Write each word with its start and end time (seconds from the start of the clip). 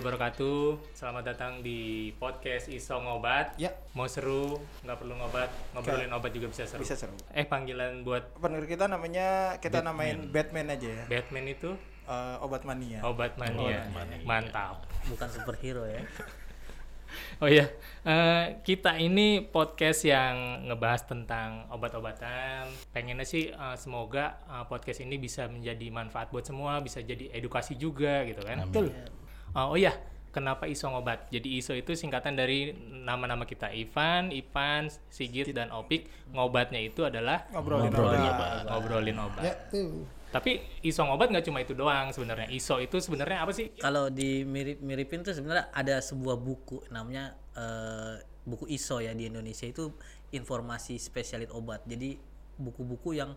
wabarakatuh. 0.00 0.80
Selamat 0.96 1.28
datang 1.28 1.60
di 1.60 2.08
podcast 2.16 2.72
Iso 2.72 2.96
Ngobat. 2.96 3.52
Ya. 3.60 3.76
Mau 3.92 4.08
seru, 4.08 4.56
nggak 4.80 4.96
perlu 4.96 5.12
ngobat, 5.12 5.52
ngobrolin 5.76 6.08
obat 6.08 6.32
juga 6.32 6.48
bisa 6.48 6.64
seru. 6.64 6.80
Bisa 6.80 6.96
seru. 6.96 7.12
Eh 7.36 7.44
panggilan 7.44 8.00
buat 8.00 8.32
Pendengar 8.40 8.64
kita 8.64 8.88
namanya 8.88 9.60
kita 9.60 9.84
namain 9.84 10.32
Batman 10.32 10.72
aja 10.72 10.88
ya. 10.88 11.04
Batman 11.06 11.46
itu 11.46 11.76
Eh, 12.10 12.36
obat 12.42 12.66
mania. 12.66 13.04
obat 13.04 13.36
mania. 13.38 13.86
Mantap. 14.26 14.82
bukan 15.06 15.28
superhero 15.30 15.86
ya 15.86 16.02
Oh 17.42 17.46
iya, 17.46 17.70
Eh, 18.02 18.44
kita 18.64 18.96
ini 18.96 19.44
podcast 19.44 20.02
yang 20.02 20.64
ngebahas 20.66 21.06
tentang 21.06 21.68
obat-obatan. 21.68 22.66
Pengennya 22.90 23.22
sih 23.22 23.52
eh, 23.52 23.76
semoga 23.76 24.40
eh, 24.48 24.64
podcast 24.64 25.04
ini 25.04 25.20
bisa 25.20 25.46
menjadi 25.46 25.86
manfaat 25.92 26.32
buat 26.32 26.42
semua, 26.42 26.80
bisa 26.80 26.98
jadi 26.98 27.30
edukasi 27.30 27.76
juga 27.76 28.24
gitu 28.24 28.42
kan. 28.42 28.64
Betul. 28.66 28.90
Uh, 29.50 29.74
oh 29.74 29.78
iya, 29.78 29.98
kenapa 30.30 30.70
ISO 30.70 30.86
ngobat? 30.90 31.26
Jadi 31.34 31.58
ISO 31.58 31.74
itu 31.74 31.98
singkatan 31.98 32.38
dari 32.38 32.70
nama-nama 33.02 33.42
kita 33.42 33.70
Ivan, 33.74 34.30
Ipan, 34.30 34.86
Sigit, 35.10 35.50
dan 35.50 35.74
Opik. 35.74 36.06
Ngobatnya 36.30 36.78
itu 36.78 37.02
adalah 37.02 37.50
Ngobrolin, 37.50 37.90
Ngobrolin 37.90 38.22
obat. 38.30 38.50
ngobrolin 38.70 39.18
obat. 39.18 39.42
Ya, 39.42 39.54
tuh. 39.70 40.06
Tapi 40.30 40.62
ISO 40.86 41.02
ngobat 41.02 41.34
nggak 41.34 41.46
cuma 41.50 41.58
itu 41.58 41.74
doang 41.74 42.14
sebenarnya. 42.14 42.46
ISO 42.54 42.78
itu 42.78 43.02
sebenarnya 43.02 43.42
apa 43.42 43.50
sih? 43.50 43.74
kalau 43.82 44.06
di 44.06 44.46
mirip 44.46 44.78
miripin 44.78 45.26
tuh 45.26 45.34
sebenarnya 45.34 45.74
ada 45.74 45.98
sebuah 45.98 46.38
buku 46.38 46.86
namanya 46.94 47.34
eh, 47.58 48.22
buku 48.46 48.70
ISO 48.70 49.02
ya 49.02 49.10
di 49.10 49.26
Indonesia 49.26 49.66
itu 49.66 49.90
informasi 50.30 51.02
spesialis 51.02 51.50
obat 51.50 51.82
jadi 51.82 52.14
buku-buku 52.62 53.18
yang 53.18 53.34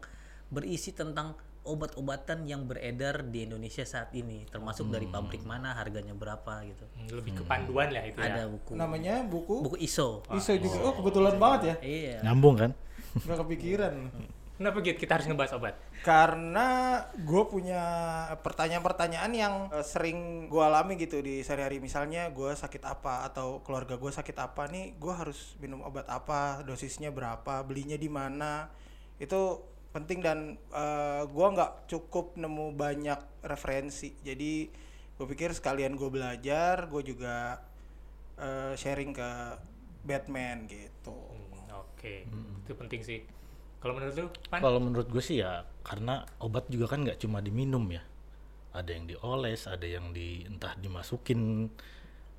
berisi 0.53 0.93
tentang 0.93 1.33
obat-obatan 1.63 2.43
yang 2.43 2.63
beredar 2.63 3.23
di 3.23 3.43
Indonesia 3.43 3.81
saat 3.81 4.11
ini 4.11 4.43
termasuk 4.45 4.87
dari 4.87 5.05
pabrik 5.05 5.41
mana 5.41 5.71
harganya 5.73 6.11
berapa 6.11 6.63
gitu 6.63 6.83
Hmm, 6.93 7.07
Lebih 7.09 7.31
ke 7.35 7.43
panduan 7.43 7.89
lah 7.89 8.03
itu 8.03 8.17
ya. 8.17 8.29
ada 8.29 8.43
buku 8.45 8.71
Namanya 8.73 9.23
buku 9.23 9.55
buku 9.61 9.77
ISO 9.77 10.21
ISO 10.29 10.53
juga. 10.55 10.77
Oh, 10.81 10.93
kebetulan 10.93 11.35
banget 11.35 11.61
ya. 11.63 11.75
iya 11.81 12.15
Nyambung 12.21 12.55
kan? 12.57 12.71
Gak 13.15 13.39
kepikiran. 13.39 13.93
Kenapa 14.53 14.79
Git? 14.79 14.95
Kita 14.95 15.17
harus 15.17 15.25
ngebahas 15.25 15.53
obat. 15.53 15.75
Karena 16.03 16.67
gue 17.15 17.43
punya 17.43 17.81
pertanyaan-pertanyaan 18.37 19.31
yang 19.33 19.53
eh, 19.67 19.81
sering 19.81 20.45
gue 20.45 20.61
alami 20.61 20.93
gitu 20.95 21.19
di 21.19 21.41
sehari-hari. 21.41 21.77
Misalnya 21.77 22.29
gue 22.29 22.53
sakit 22.53 22.79
apa 22.81 23.25
atau 23.25 23.59
keluarga 23.59 23.97
gue 23.97 24.07
sakit 24.07 24.35
apa 24.35 24.67
nih, 24.67 24.93
gue 24.95 25.09
harus 25.09 25.57
minum 25.57 25.81
obat 25.81 26.05
apa, 26.05 26.61
dosisnya 26.61 27.09
berapa, 27.09 27.65
belinya 27.65 27.95
di 27.95 28.07
mana. 28.07 28.69
Itu 29.17 29.65
penting 29.93 30.19
dan 30.25 30.57
eh, 30.73 31.23
gue 31.29 31.47
nggak 31.53 31.87
cukup 31.87 32.33
nemu 32.35 32.73
banyak 32.73 33.45
referensi. 33.45 34.17
Jadi 34.25 34.67
gue 35.13 35.25
pikir 35.29 35.53
sekalian 35.53 35.93
gue 35.93 36.09
belajar, 36.09 36.89
gue 36.89 37.01
juga 37.05 37.61
eh, 38.41 38.73
sharing 38.73 39.13
ke 39.13 39.29
Batman 40.03 40.65
gitu. 40.67 41.13
Hmm, 41.13 41.85
Oke, 41.85 42.27
itu 42.65 42.73
penting 42.75 43.01
sih. 43.05 43.21
Kalau 43.79 43.93
menurut 43.99 44.15
lu, 44.15 44.27
Pan? 44.49 44.59
Kalau 44.59 44.79
menurut 44.79 45.07
gue 45.11 45.23
sih 45.23 45.43
ya 45.43 45.67
karena 45.83 46.23
obat 46.39 46.67
juga 46.71 46.89
kan 46.91 47.05
nggak 47.05 47.21
cuma 47.21 47.39
diminum 47.39 47.83
ya. 47.91 48.03
Ada 48.73 48.97
yang 48.97 49.05
dioles, 49.05 49.69
ada 49.69 49.85
yang 49.85 50.09
di 50.15 50.41
entah 50.49 50.73
dimasukin 50.79 51.69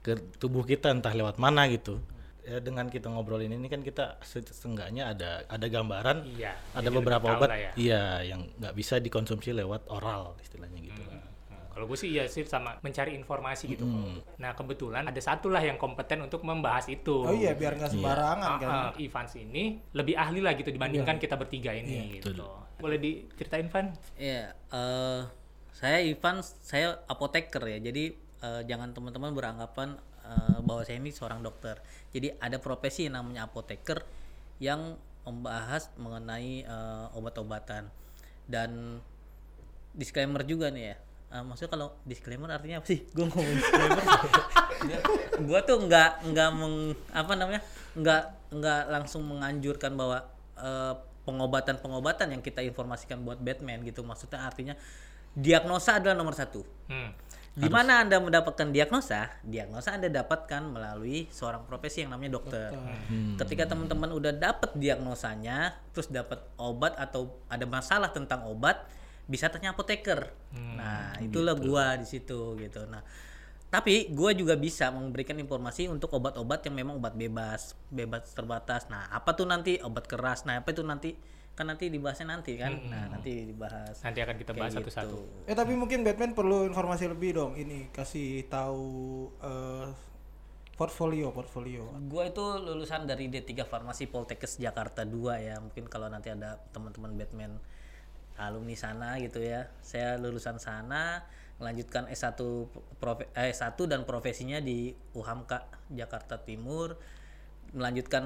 ke 0.02 0.19
tubuh 0.36 0.66
kita 0.66 0.91
entah 0.91 1.14
lewat 1.14 1.38
mana 1.38 1.70
gitu. 1.70 2.02
Ya 2.45 2.61
dengan 2.61 2.87
kita 2.87 3.09
ngobrolin 3.09 3.48
ini 3.50 3.67
kan 3.67 3.81
kita 3.81 4.20
se- 4.20 4.45
seenggaknya 4.45 5.09
ada 5.09 5.48
ada 5.48 5.64
gambaran, 5.67 6.28
Iya. 6.31 6.53
ada 6.70 6.89
beberapa 6.89 7.25
obat 7.31 7.48
ya. 7.50 7.70
iya 7.75 8.03
yang 8.23 8.53
nggak 8.55 8.75
bisa 8.75 8.97
dikonsumsi 8.97 9.50
lewat 9.50 9.89
oral 9.89 10.37
istilahnya 10.39 10.77
gitu. 10.78 11.00
Hmm, 11.00 11.25
Kalau 11.72 11.89
gue 11.89 11.97
sih 11.97 12.12
iya 12.12 12.28
sih 12.28 12.45
sama 12.45 12.77
mencari 12.78 13.12
informasi 13.15 13.65
gitu. 13.67 13.83
Hmm. 13.83 14.20
Nah 14.37 14.53
kebetulan 14.53 15.03
ada 15.03 15.17
satu 15.19 15.48
lah 15.48 15.59
yang 15.59 15.75
kompeten 15.75 16.20
untuk 16.20 16.41
membahas 16.41 16.84
itu. 16.87 17.16
Oh 17.19 17.33
iya, 17.33 17.50
biar 17.53 17.75
nggak 17.75 17.91
sembarangan 17.91 18.47
Ah, 18.47 18.59
kan. 18.60 18.69
ah, 18.69 18.91
Ivans 18.94 19.33
ini 19.34 19.65
lebih 19.91 20.15
ahli 20.15 20.38
lah 20.38 20.53
gitu 20.53 20.69
dibandingkan 20.69 21.16
kita 21.16 21.34
bertiga 21.34 21.72
ini 21.72 22.21
gitu. 22.21 22.44
Boleh 22.77 23.00
diceritain 23.00 23.66
Van? 23.66 23.88
Iya, 24.15 24.53
eh, 24.53 25.21
saya 25.72 25.99
Ivan, 25.99 26.44
saya 26.44 27.00
apoteker 27.06 27.65
ya. 27.65 27.81
Jadi 27.81 28.04
eh, 28.38 28.62
jangan 28.62 28.93
teman-teman 28.93 29.33
beranggapan 29.33 29.97
eh, 30.24 30.58
bahwa 30.64 30.82
saya 30.82 30.98
ini 30.98 31.12
seorang 31.12 31.44
dokter. 31.44 31.78
Jadi 32.10 32.34
ada 32.40 32.56
profesi 32.58 33.06
yang 33.06 33.20
namanya 33.20 33.46
apoteker 33.46 34.02
yang 34.58 34.96
membahas 35.24 35.88
mengenai 36.00 36.64
eh, 36.64 37.06
obat-obatan 37.16 37.88
dan 38.48 39.00
disclaimer 39.94 40.42
juga 40.44 40.68
nih 40.72 40.84
ya. 40.92 40.96
Eh, 41.34 41.42
maksudnya 41.42 41.70
kalau 41.72 41.88
disclaimer 42.04 42.50
artinya 42.50 42.82
apa 42.82 42.86
sih? 42.88 43.06
Gue 43.16 43.26
ngomong 43.28 43.54
disclaimer. 43.56 44.04
gue 45.48 45.60
tuh 45.64 45.78
nggak 45.88 46.30
nggak 46.30 46.50
meng 46.54 46.92
apa 47.10 47.32
namanya 47.34 47.62
nggak 47.96 48.22
nggak 48.52 48.82
langsung 48.92 49.24
menganjurkan 49.26 49.96
bahwa 49.96 50.28
eh, 50.60 50.94
pengobatan-pengobatan 51.24 52.36
yang 52.36 52.42
kita 52.44 52.60
informasikan 52.60 53.24
buat 53.24 53.41
Batman 53.41 53.80
gitu 53.82 54.04
maksudnya 54.04 54.44
artinya 54.44 54.76
diagnosa 55.34 55.98
adalah 55.98 56.14
nomor 56.14 56.36
satu 56.36 56.62
Hmm. 56.84 57.10
Di 57.54 57.70
mana 57.70 58.03
anda 58.03 58.19
mendapatkan 58.19 58.75
diagnosa? 58.75 59.31
Diagnosa 59.47 59.94
anda 59.94 60.10
dapatkan 60.10 60.75
melalui 60.75 61.31
seorang 61.31 61.62
profesi 61.62 62.03
yang 62.03 62.10
namanya 62.10 62.42
dokter. 62.42 62.75
Ketika 63.38 63.70
teman-teman 63.70 64.10
udah 64.10 64.34
dapat 64.34 64.75
diagnosanya 64.75 65.78
terus 65.94 66.10
dapat 66.10 66.42
obat 66.59 66.98
atau 66.98 67.31
ada 67.47 67.62
masalah 67.62 68.10
tentang 68.10 68.42
obat 68.50 68.82
bisa 69.31 69.47
tanya 69.54 69.70
apoteker. 69.70 70.34
Nah 70.54 71.15
itulah 71.22 71.54
gua 71.54 71.94
di 71.94 72.06
situ 72.10 72.59
gitu. 72.59 72.91
Nah 72.91 73.06
tapi 73.71 74.10
gua 74.10 74.34
juga 74.34 74.59
bisa 74.59 74.91
memberikan 74.91 75.38
informasi 75.38 75.86
untuk 75.86 76.10
obat-obat 76.15 76.62
yang 76.66 76.75
memang 76.75 76.98
obat 76.98 77.15
bebas 77.15 77.78
bebas 77.86 78.34
terbatas. 78.34 78.91
Nah 78.91 79.06
apa 79.15 79.31
tuh 79.31 79.47
nanti 79.47 79.78
obat 79.78 80.10
keras? 80.10 80.42
Nah 80.42 80.59
apa 80.59 80.75
itu 80.75 80.82
nanti 80.82 81.15
kan 81.54 81.65
nanti 81.65 81.87
dibahasnya 81.87 82.26
nanti 82.28 82.59
kan 82.59 82.75
nah 82.84 83.06
nanti 83.09 83.47
dibahas 83.47 83.94
Nanti 84.03 84.19
akan 84.19 84.37
kita 84.37 84.53
bahas 84.53 84.75
satu-satu. 84.75 85.15
gitu. 85.15 85.47
Eh 85.47 85.54
tapi 85.54 85.72
mungkin 85.72 86.03
Batman 86.03 86.34
perlu 86.34 86.66
informasi 86.66 87.06
lebih 87.06 87.31
dong. 87.32 87.53
Ini 87.54 87.88
kasih 87.91 88.47
tahu 88.47 88.87
eh, 89.38 89.87
portfolio 90.75 91.31
portfolio. 91.31 91.87
Gua 92.04 92.26
itu 92.26 92.42
lulusan 92.59 93.06
dari 93.06 93.31
D3 93.31 93.62
Farmasi 93.62 94.06
Poltekkes 94.06 94.59
Jakarta 94.59 95.06
2 95.06 95.15
ya. 95.41 95.56
Mungkin 95.59 95.87
kalau 95.87 96.10
nanti 96.10 96.28
ada 96.28 96.59
teman-teman 96.70 97.15
Batman 97.15 97.54
alumni 98.34 98.75
sana 98.75 99.15
gitu 99.19 99.38
ya. 99.38 99.71
Saya 99.78 100.19
lulusan 100.19 100.59
sana, 100.59 101.22
melanjutkan 101.56 102.10
S1 102.10 102.34
profe- 102.98 103.31
eh, 103.32 103.54
S1 103.54 103.78
dan 103.86 104.03
profesinya 104.03 104.59
di 104.59 104.91
UHAMKA 105.15 105.71
Jakarta 105.94 106.34
Timur. 106.36 106.98
Melanjutkan 107.72 108.25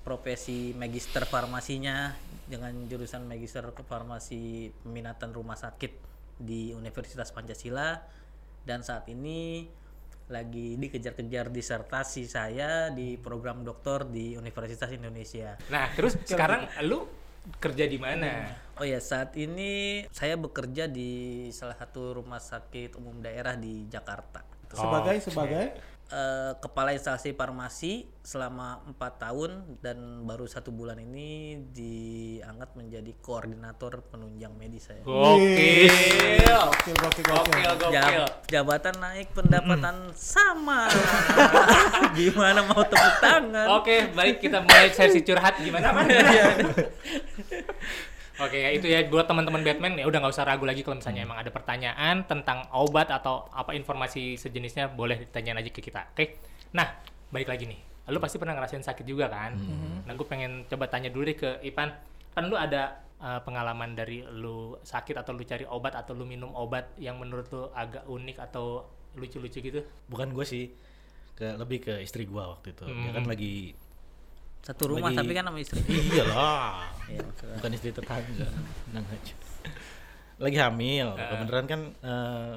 profesi 0.00 0.72
magister 0.72 1.28
farmasinya 1.28 2.16
dengan 2.48 2.72
jurusan 2.88 3.28
magister 3.28 3.68
farmasi 3.84 4.72
peminatan 4.82 5.36
rumah 5.36 5.60
sakit 5.60 5.92
di 6.38 6.72
Universitas 6.72 7.34
Pancasila 7.34 8.00
dan 8.64 8.80
saat 8.80 9.10
ini 9.12 9.68
lagi 10.28 10.76
dikejar-kejar 10.76 11.48
disertasi 11.48 12.28
saya 12.28 12.92
di 12.92 13.16
program 13.16 13.64
doktor 13.64 14.08
di 14.08 14.36
Universitas 14.36 14.92
Indonesia. 14.92 15.56
Nah 15.72 15.88
terus 15.96 16.20
sekarang 16.24 16.68
lu 16.84 17.08
kerja 17.56 17.88
di 17.88 17.96
mana? 17.96 18.52
Oh 18.76 18.84
ya, 18.84 19.00
saat 19.00 19.32
ini 19.40 20.04
saya 20.12 20.36
bekerja 20.36 20.84
di 20.84 21.48
salah 21.48 21.74
satu 21.74 22.20
rumah 22.20 22.38
sakit 22.38 23.00
umum 23.00 23.24
daerah 23.24 23.56
di 23.56 23.88
Jakarta. 23.88 24.44
Sebagai 24.68 25.16
sebagai 25.24 25.64
Eh, 26.08 26.52
kepala 26.64 26.96
instalasi 26.96 27.36
farmasi 27.36 28.08
selama 28.24 28.80
empat 28.88 29.28
tahun 29.28 29.76
dan 29.84 30.24
baru 30.24 30.48
satu 30.48 30.72
bulan 30.72 30.96
ini 30.96 31.60
diangkat 31.68 32.80
menjadi 32.80 33.12
koordinator 33.20 34.00
penunjang 34.08 34.56
medis 34.56 34.88
saya. 34.88 35.04
Gokil. 35.04 35.92
Gokil, 36.48 36.96
gokil, 36.96 37.24
gokil. 37.28 37.28
Gokil, 37.28 37.72
gokil. 37.76 37.92
Jab- 37.92 38.40
jabatan 38.48 38.96
naik, 39.04 39.28
pendapatan 39.36 39.96
sama. 40.16 40.88
Gimana 42.16 42.64
mau 42.64 42.80
tepuk 42.88 43.14
tangan? 43.20 43.66
Oke, 43.76 44.08
baik 44.16 44.40
kita 44.40 44.64
mulai 44.64 44.88
sesi 44.88 45.20
curhat 45.20 45.60
gimana? 45.60 45.92
Oke 48.38 48.58
ya 48.62 48.70
itu 48.70 48.86
ya 48.86 49.02
buat 49.10 49.26
teman-teman 49.26 49.66
Batman 49.66 49.98
ya 49.98 50.06
udah 50.06 50.18
nggak 50.22 50.34
usah 50.34 50.46
ragu 50.46 50.62
lagi 50.62 50.86
kalau 50.86 51.02
misalnya 51.02 51.26
emang 51.26 51.42
ada 51.42 51.50
pertanyaan 51.50 52.22
tentang 52.22 52.70
obat 52.70 53.10
atau 53.10 53.50
apa 53.50 53.74
informasi 53.74 54.38
sejenisnya 54.38 54.94
boleh 54.94 55.26
ditanyain 55.26 55.58
aja 55.58 55.70
ke 55.74 55.82
kita. 55.82 56.14
Oke. 56.14 56.38
Nah 56.70 56.86
balik 57.34 57.50
lagi 57.50 57.66
nih, 57.66 57.80
lu 58.08 58.22
pasti 58.22 58.38
pernah 58.38 58.54
ngerasain 58.54 58.86
sakit 58.86 59.04
juga 59.04 59.26
kan? 59.26 59.58
Nah 60.06 60.12
gue 60.14 60.26
pengen 60.26 60.64
coba 60.70 60.86
tanya 60.86 61.10
dulu 61.10 61.26
deh 61.28 61.36
ke 61.36 61.50
Ipan, 61.66 61.90
kan 62.32 62.46
lu 62.46 62.54
ada 62.54 63.04
uh, 63.18 63.42
pengalaman 63.42 63.98
dari 63.98 64.22
lu 64.22 64.78
sakit 64.80 65.18
atau 65.18 65.34
lu 65.34 65.42
cari 65.42 65.66
obat 65.66 65.98
atau 65.98 66.14
lu 66.14 66.22
minum 66.22 66.54
obat 66.54 66.94
yang 66.96 67.18
menurut 67.18 67.50
lu 67.50 67.68
agak 67.74 68.06
unik 68.06 68.38
atau 68.48 68.86
lucu-lucu 69.18 69.58
gitu? 69.60 69.80
Bukan 70.06 70.30
gue 70.30 70.46
sih, 70.46 70.70
ke 71.34 71.58
lebih 71.58 71.78
ke 71.90 71.94
istri 72.02 72.26
gua 72.26 72.54
waktu 72.54 72.70
itu. 72.74 72.86
Dia 72.86 73.12
kan 73.14 73.24
lagi 73.26 73.74
Satu 74.68 74.82
rumah 74.86 75.08
Lagi- 75.08 75.18
tapi 75.18 75.32
kan 75.32 75.44
sama 75.44 75.58
istri. 75.58 75.80
iyalah. 75.80 76.84
Iya, 77.08 77.24
maksudnya. 77.24 77.56
bukan 77.56 77.70
istri 77.72 77.88
tetangga 77.90 78.46
tenang 78.84 79.06
aja 79.08 79.34
lagi 80.38 80.56
hamil 80.56 81.08
kebenaran 81.16 81.64
kan 81.66 81.80
eh, 81.98 82.54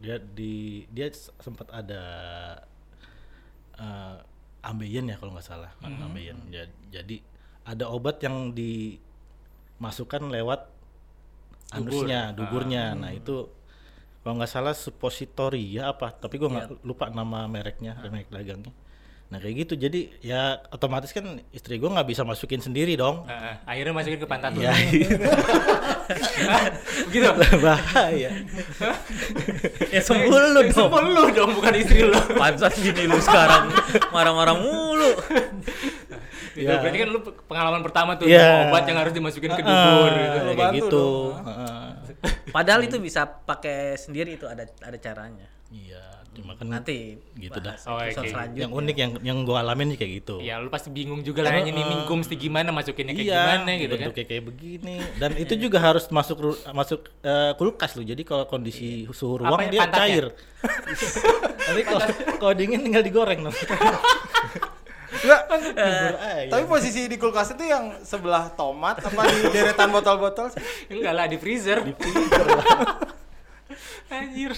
dia 0.00 0.16
di 0.16 0.54
dia 0.88 1.06
sempat 1.12 1.68
ada 1.70 2.02
eh 3.76 4.16
ambeien 4.62 5.04
ya 5.04 5.16
kalau 5.16 5.32
nggak 5.32 5.44
salah 5.44 5.68
Hmm. 5.78 6.00
ambeien 6.02 6.40
Ya, 6.48 6.64
jadi 6.90 7.20
ada 7.62 7.84
obat 7.86 8.20
yang 8.20 8.50
dimasukkan 8.50 10.24
lewat 10.26 10.72
Dubur. 11.70 12.00
anusnya 12.02 12.20
dugurnya 12.32 12.84
Hmm. 12.90 13.00
nah 13.00 13.10
itu 13.10 13.48
kalau 14.20 14.36
nggak 14.36 14.50
salah 14.50 14.72
suppositori 14.72 15.62
ya 15.70 15.92
apa 15.92 16.10
tapi 16.10 16.36
gua 16.36 16.48
nggak 16.50 16.80
lupa 16.82 17.08
nama 17.08 17.44
mereknya 17.44 18.00
merek 18.02 18.28
dagangnya 18.28 18.72
nah 19.30 19.38
kayak 19.38 19.62
gitu. 19.66 19.74
Jadi 19.78 20.10
ya 20.20 20.58
otomatis 20.74 21.14
kan 21.14 21.38
istri 21.54 21.78
gua 21.78 21.94
nggak 21.94 22.08
bisa 22.10 22.26
masukin 22.26 22.58
sendiri 22.58 22.98
dong. 22.98 23.30
Heeh, 23.30 23.54
akhirnya 23.62 23.94
masukin 23.94 24.18
ke 24.18 24.26
pantat 24.26 24.50
lu. 24.54 24.60
ya 24.66 24.74
Begitu. 27.06 27.30
bahaya. 27.62 28.30
Ya 29.90 30.00
sebel 30.02 30.34
lu 30.54 30.60
dong. 30.66 30.74
Sebel 30.74 31.04
lu 31.14 31.24
dong, 31.30 31.50
bukan 31.54 31.74
istri 31.78 32.02
lu. 32.02 32.18
pantas 32.34 32.74
gini 32.78 33.06
lu 33.06 33.18
sekarang. 33.22 33.70
Marah-marah 34.14 34.58
mulu 34.58 35.14
Gitu. 36.60 36.68
Ya. 36.68 36.76
Berarti 36.78 36.98
kan 36.98 37.08
lu 37.08 37.20
pengalaman 37.48 37.80
pertama 37.80 38.10
tuh 38.14 38.28
Iya. 38.28 38.68
obat 38.68 38.84
yang 38.84 38.98
harus 39.00 39.12
dimasukin 39.12 39.50
ke 39.50 39.62
dubur 39.62 40.10
gitu. 40.12 40.38
Lu 40.38 40.52
kayak 40.52 40.72
gitu 40.76 41.06
padahal 42.50 42.84
itu 42.84 42.98
bisa 42.98 43.24
pakai 43.24 43.96
sendiri 43.96 44.36
itu 44.36 44.44
ada 44.44 44.66
ada 44.82 44.98
caranya 44.98 45.46
iya 45.70 46.02
cuma 46.30 46.54
kan 46.54 46.68
nanti 46.68 47.18
gitu 47.34 47.58
dah. 47.58 47.74
Oh, 47.86 47.98
oke. 47.98 48.12
selanjutnya 48.22 48.62
yang 48.62 48.70
unik 48.70 48.96
yang 48.96 49.12
yang 49.20 49.38
gua 49.42 49.64
alamin 49.64 49.94
sih 49.94 49.98
kayak 49.98 50.12
gitu 50.22 50.38
Ya 50.38 50.58
lu 50.58 50.70
pasti 50.70 50.86
bingung 50.88 51.26
juga 51.26 51.42
lah 51.42 51.58
nih 51.58 51.72
minggu 51.72 52.06
mesti 52.12 52.34
gimana 52.36 52.70
masukinnya 52.70 53.14
kayak 53.14 53.26
iya 53.26 53.38
gimana 53.40 53.70
gitu 53.74 53.94
kan. 53.94 54.06
bentuknya 54.06 54.26
kayak 54.28 54.44
begini 54.46 54.94
dan 55.18 55.30
itu 55.42 55.54
juga 55.58 55.78
harus 55.80 56.06
masuk 56.10 56.38
masuk 56.70 57.00
eh, 57.22 57.52
kulkas 57.58 57.98
loh 57.98 58.06
jadi 58.06 58.22
kalau 58.22 58.44
kondisi 58.46 59.10
suhu 59.10 59.40
Apa 59.40 59.48
ruang 59.48 59.60
ya, 59.64 59.70
dia 59.70 59.80
pantatnya? 59.80 60.00
cair 60.06 60.24
tapi 61.70 61.80
kalau 61.82 62.00
kalau 62.38 62.54
dingin 62.54 62.80
tinggal 62.80 63.02
digoreng 63.02 63.40
dong 63.46 63.56
Enggak. 65.20 65.42
Ayam. 65.50 66.50
Tapi 66.50 66.64
posisi 66.64 67.06
di 67.06 67.16
kulkas 67.20 67.52
itu 67.52 67.64
yang 67.68 68.00
sebelah 68.02 68.52
tomat 68.56 69.00
apa 69.04 69.22
di 69.28 69.52
deretan 69.52 69.92
botol-botol 69.92 70.48
sih? 70.52 70.60
Enggak 70.92 71.12
lah 71.12 71.26
di 71.28 71.36
freezer. 71.36 71.84
Anjir. 74.10 74.52